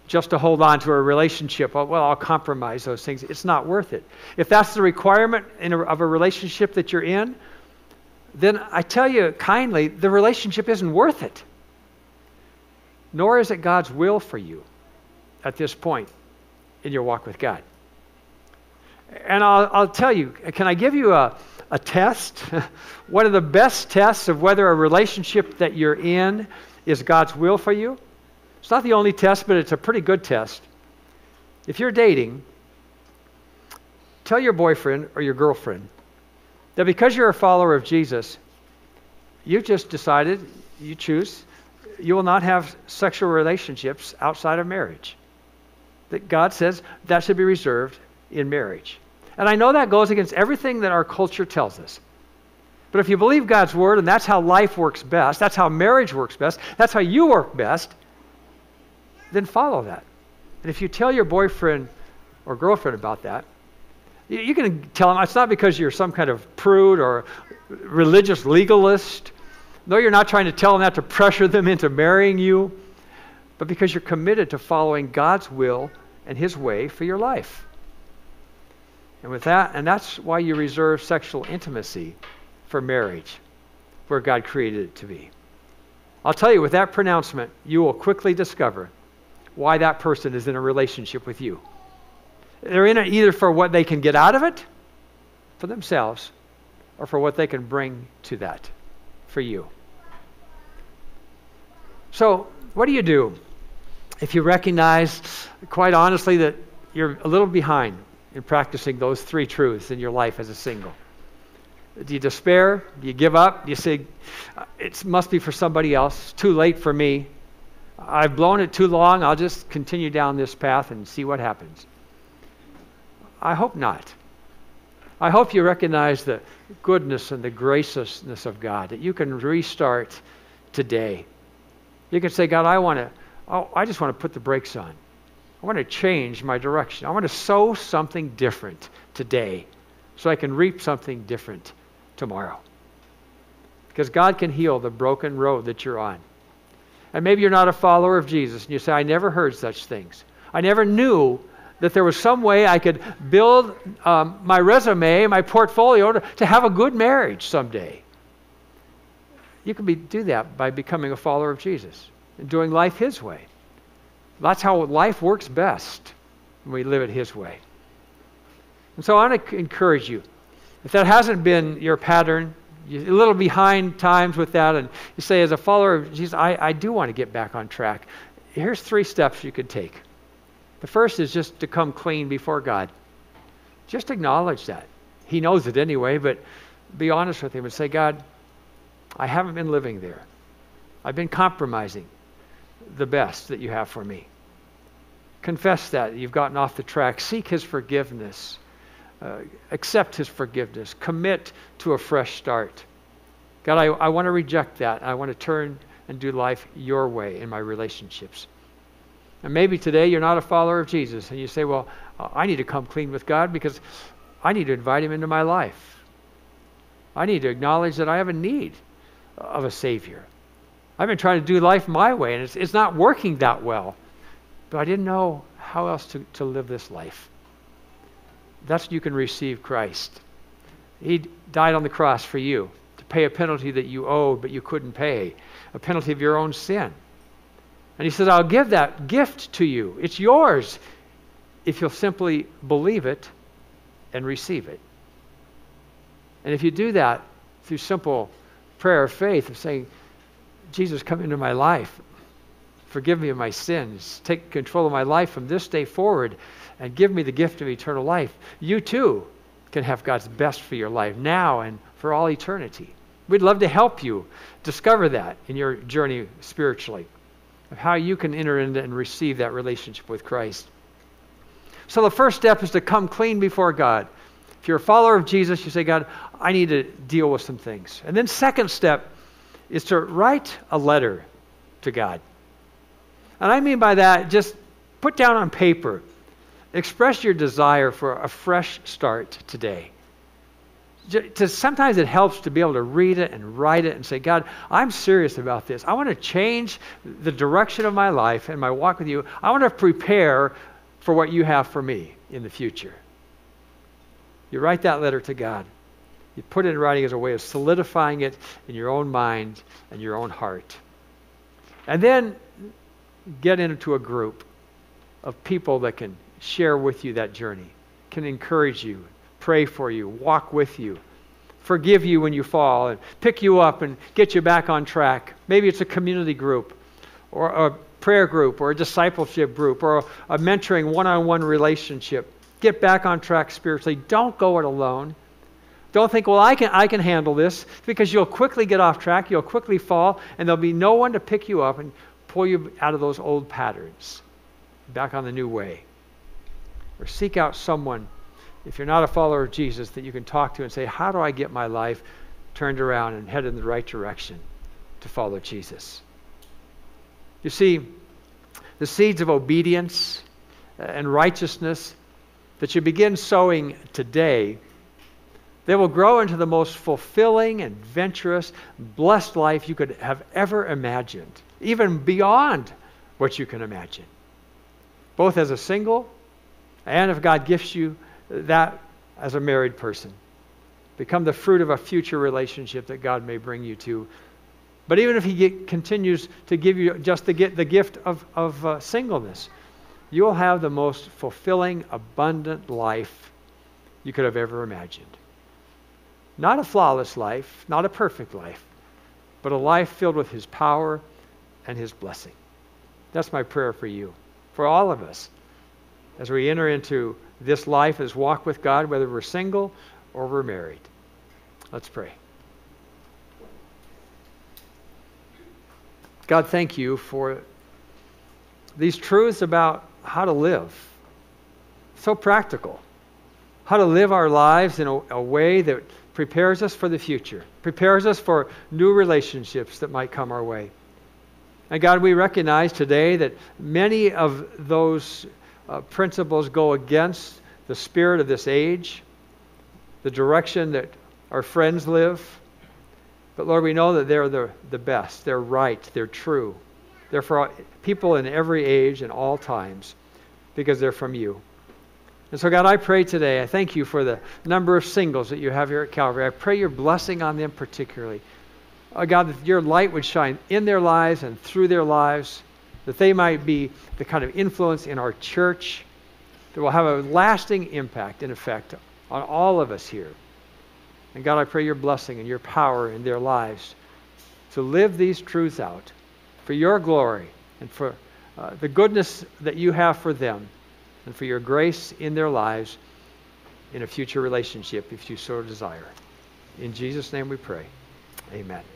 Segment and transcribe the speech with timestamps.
[0.06, 3.24] Just to hold on to a relationship, oh, well, I'll compromise those things.
[3.24, 4.04] It's not worth it.
[4.36, 7.34] If that's the requirement a, of a relationship that you're in,
[8.32, 11.42] then I tell you kindly, the relationship isn't worth it.
[13.12, 14.62] Nor is it God's will for you
[15.42, 16.08] at this point
[16.84, 17.64] in your walk with God.
[19.26, 21.36] And I'll, I'll tell you, can I give you a,
[21.70, 22.38] a test?
[23.08, 26.46] One of the best tests of whether a relationship that you're in
[26.86, 27.98] is God's will for you.
[28.60, 30.62] It's not the only test, but it's a pretty good test.
[31.66, 32.42] If you're dating,
[34.24, 35.88] tell your boyfriend or your girlfriend
[36.74, 38.38] that because you're a follower of Jesus,
[39.44, 40.40] you've just decided,
[40.80, 41.44] you choose,
[42.00, 45.16] you will not have sexual relationships outside of marriage
[46.10, 47.98] that God says that should be reserved
[48.34, 48.98] in marriage.
[49.38, 52.00] And I know that goes against everything that our culture tells us.
[52.92, 56.14] But if you believe God's word and that's how life works best, that's how marriage
[56.14, 57.92] works best, that's how you work best,
[59.32, 60.04] then follow that.
[60.62, 61.88] And if you tell your boyfriend
[62.46, 63.44] or girlfriend about that,
[64.28, 67.24] you can tell them it's not because you're some kind of prude or
[67.68, 69.32] religious legalist.
[69.86, 72.80] No, you're not trying to tell them that to pressure them into marrying you,
[73.58, 75.90] but because you're committed to following God's will
[76.26, 77.66] and His way for your life.
[79.24, 82.14] And with that, and that's why you reserve sexual intimacy
[82.66, 83.38] for marriage,
[84.08, 85.30] where God created it to be.
[86.26, 88.90] I'll tell you, with that pronouncement, you will quickly discover
[89.54, 91.58] why that person is in a relationship with you.
[92.60, 94.62] They're in it either for what they can get out of it
[95.56, 96.30] for themselves
[96.98, 98.68] or for what they can bring to that
[99.28, 99.66] for you.
[102.12, 103.38] So, what do you do
[104.20, 105.22] if you recognize,
[105.70, 106.56] quite honestly, that
[106.92, 107.96] you're a little behind
[108.34, 110.92] in practicing those three truths in your life as a single.
[112.02, 112.82] Do you despair?
[113.00, 113.66] Do you give up?
[113.66, 114.00] Do you say,
[114.56, 116.32] uh, it must be for somebody else?
[116.32, 117.28] Too late for me.
[117.98, 119.22] I've blown it too long.
[119.22, 121.86] I'll just continue down this path and see what happens.
[123.40, 124.12] I hope not.
[125.20, 126.40] I hope you recognize the
[126.82, 130.20] goodness and the graciousness of God, that you can restart
[130.72, 131.24] today.
[132.10, 133.10] You can say, God, I want to,
[133.46, 134.92] oh, I just want to put the brakes on.
[135.64, 137.06] I want to change my direction.
[137.06, 139.64] I want to sow something different today
[140.14, 141.72] so I can reap something different
[142.18, 142.60] tomorrow.
[143.88, 146.18] Because God can heal the broken road that you're on.
[147.14, 149.86] And maybe you're not a follower of Jesus and you say, I never heard such
[149.86, 150.22] things.
[150.52, 151.40] I never knew
[151.80, 153.74] that there was some way I could build
[154.04, 158.02] um, my resume, my portfolio to, to have a good marriage someday.
[159.64, 163.22] You can be, do that by becoming a follower of Jesus and doing life His
[163.22, 163.46] way.
[164.44, 166.12] That's how life works best
[166.64, 167.58] when we live it His way.
[168.96, 170.22] And so I want to encourage you.
[170.84, 172.54] If that hasn't been your pattern,
[172.86, 176.34] you're a little behind times with that, and you say, as a follower of Jesus,
[176.34, 178.06] I, I do want to get back on track.
[178.52, 179.94] Here's three steps you could take.
[180.80, 182.90] The first is just to come clean before God.
[183.86, 184.86] Just acknowledge that.
[185.24, 186.38] He knows it anyway, but
[186.98, 188.22] be honest with Him and say, God,
[189.16, 190.20] I haven't been living there.
[191.02, 192.06] I've been compromising
[192.98, 194.26] the best that you have for me.
[195.44, 197.20] Confess that you've gotten off the track.
[197.20, 198.58] Seek His forgiveness.
[199.20, 200.94] Uh, accept His forgiveness.
[200.94, 202.82] Commit to a fresh start.
[203.62, 205.02] God, I, I want to reject that.
[205.02, 205.78] I want to turn
[206.08, 208.46] and do life your way in my relationships.
[209.42, 212.56] And maybe today you're not a follower of Jesus and you say, Well, I need
[212.56, 213.78] to come clean with God because
[214.42, 216.02] I need to invite Him into my life.
[217.14, 218.72] I need to acknowledge that I have a need
[219.36, 220.24] of a Savior.
[220.98, 223.94] I've been trying to do life my way and it's, it's not working that well.
[224.70, 227.28] But I didn't know how else to, to live this life.
[228.66, 230.20] That's you can receive Christ.
[231.00, 234.50] He died on the cross for you to pay a penalty that you owed but
[234.50, 235.34] you couldn't pay,
[235.74, 236.92] a penalty of your own sin.
[237.98, 239.98] And he says, I'll give that gift to you.
[240.00, 240.78] It's yours
[241.64, 243.28] if you'll simply believe it
[244.12, 244.80] and receive it.
[246.44, 247.22] And if you do that
[247.64, 248.30] through simple
[248.78, 249.86] prayer of faith, of saying,
[250.72, 252.00] Jesus, come into my life,
[252.94, 256.36] forgive me of my sins, take control of my life from this day forward,
[256.78, 259.26] and give me the gift of eternal life, you too
[259.72, 262.94] can have God's best for your life now and for all eternity.
[263.28, 264.26] We'd love to help you
[264.62, 267.04] discover that in your journey spiritually
[267.72, 270.64] of how you can enter into and receive that relationship with Christ.
[271.88, 274.06] So the first step is to come clean before God.
[274.62, 276.06] If you're a follower of Jesus, you say, God,
[276.40, 278.00] I need to deal with some things.
[278.06, 279.08] And then second step
[279.68, 281.24] is to write a letter
[281.82, 282.20] to God.
[283.40, 284.54] And I mean by that, just
[285.00, 286.02] put down on paper,
[286.72, 289.90] express your desire for a fresh start today
[291.10, 294.18] to, sometimes it helps to be able to read it and write it and say,
[294.18, 295.84] God, I'm serious about this.
[295.84, 299.24] I want to change the direction of my life and my walk with you.
[299.42, 300.52] I want to prepare
[301.00, 302.94] for what you have for me in the future.
[304.50, 305.66] You write that letter to God.
[306.36, 309.62] You put it in writing as a way of solidifying it in your own mind
[309.90, 310.76] and your own heart.
[311.86, 312.34] And then
[313.40, 314.44] get into a group
[315.22, 317.70] of people that can share with you that journey,
[318.10, 319.04] can encourage you,
[319.40, 320.98] pray for you, walk with you,
[321.62, 325.34] forgive you when you fall, and pick you up and get you back on track.
[325.48, 326.76] Maybe it's a community group,
[327.32, 332.30] or a prayer group, or a discipleship group, or a, mentoring one on one relationship.
[332.60, 333.96] Get back on track spiritually.
[334.08, 335.14] Don't go it alone.
[335.92, 339.30] Don't think, well, I can, I can handle this, because you'll quickly get off track,
[339.30, 341.92] you'll quickly fall, and there'll be no one to pick you up and
[342.34, 344.20] pull you out of those old patterns
[344.88, 345.84] back on the new way.
[346.98, 348.08] Or seek out someone
[348.66, 351.12] if you're not a follower of Jesus, that you can talk to and say, How
[351.12, 352.02] do I get my life
[352.54, 354.40] turned around and head in the right direction
[355.02, 356.00] to follow Jesus?
[357.44, 357.86] You see,
[358.80, 360.20] the seeds of obedience
[360.80, 361.94] uh, and righteousness
[362.58, 364.58] that you begin sowing today,
[365.66, 371.32] they will grow into the most fulfilling, adventurous, blessed life you could have ever imagined,
[371.64, 372.72] even beyond
[373.18, 374.04] what you can imagine,
[375.16, 376.08] both as a single
[376.86, 377.96] and if God gifts you
[378.28, 378.78] that
[379.18, 380.12] as a married person.
[380.96, 384.06] Become the fruit of a future relationship that God may bring you to.
[384.86, 388.64] But even if He get, continues to give you just the, the gift of, of
[388.64, 389.48] uh, singleness,
[390.10, 393.32] you'll have the most fulfilling, abundant life
[394.04, 395.16] you could have ever imagined.
[396.36, 398.64] Not a flawless life, not a perfect life,
[399.42, 401.00] but a life filled with His power
[401.66, 402.32] and His blessing.
[403.12, 404.14] That's my prayer for you,
[404.54, 405.28] for all of us,
[406.18, 409.72] as we enter into this life as walk with God, whether we're single
[410.12, 410.80] or we're married.
[411.72, 412.12] Let's pray.
[416.26, 417.42] God, thank you for
[418.76, 420.72] these truths about how to live.
[421.96, 422.80] So practical.
[423.64, 427.44] How to live our lives in a, a, way that prepares us for the future,
[427.62, 430.70] prepares us for new relationships that might come our way.
[431.74, 435.26] And God, we recognize today that many of those
[435.68, 439.02] uh, principles go against the spirit of this age,
[440.04, 440.88] the direction that
[441.32, 442.24] our friends live.
[443.34, 445.24] But Lord, we know that they're the, the best.
[445.24, 445.82] They're right.
[445.94, 446.54] They're true.
[447.10, 447.50] They're for
[447.82, 449.96] people in every age and all times
[450.54, 451.40] because they're from you.
[452.30, 455.40] And so, God, I pray today, I thank you for the number of singles that
[455.40, 456.24] you have here at Calvary.
[456.24, 458.20] I pray your blessing on them particularly.
[458.94, 462.42] Oh, God, that your light would shine in their lives and through their lives,
[462.86, 465.84] that they might be the kind of influence in our church
[466.54, 468.74] that will have a lasting impact and effect
[469.10, 470.12] on all of us here.
[471.14, 473.74] And God, I pray your blessing and your power in their lives
[474.52, 475.92] to live these truths out
[476.44, 477.28] for your glory
[477.60, 477.94] and for
[478.38, 480.48] uh, the goodness that you have for them
[481.06, 482.78] and for your grace in their lives
[483.72, 485.86] in a future relationship if you so desire.
[486.60, 487.66] In Jesus' name we pray.
[488.32, 488.73] Amen.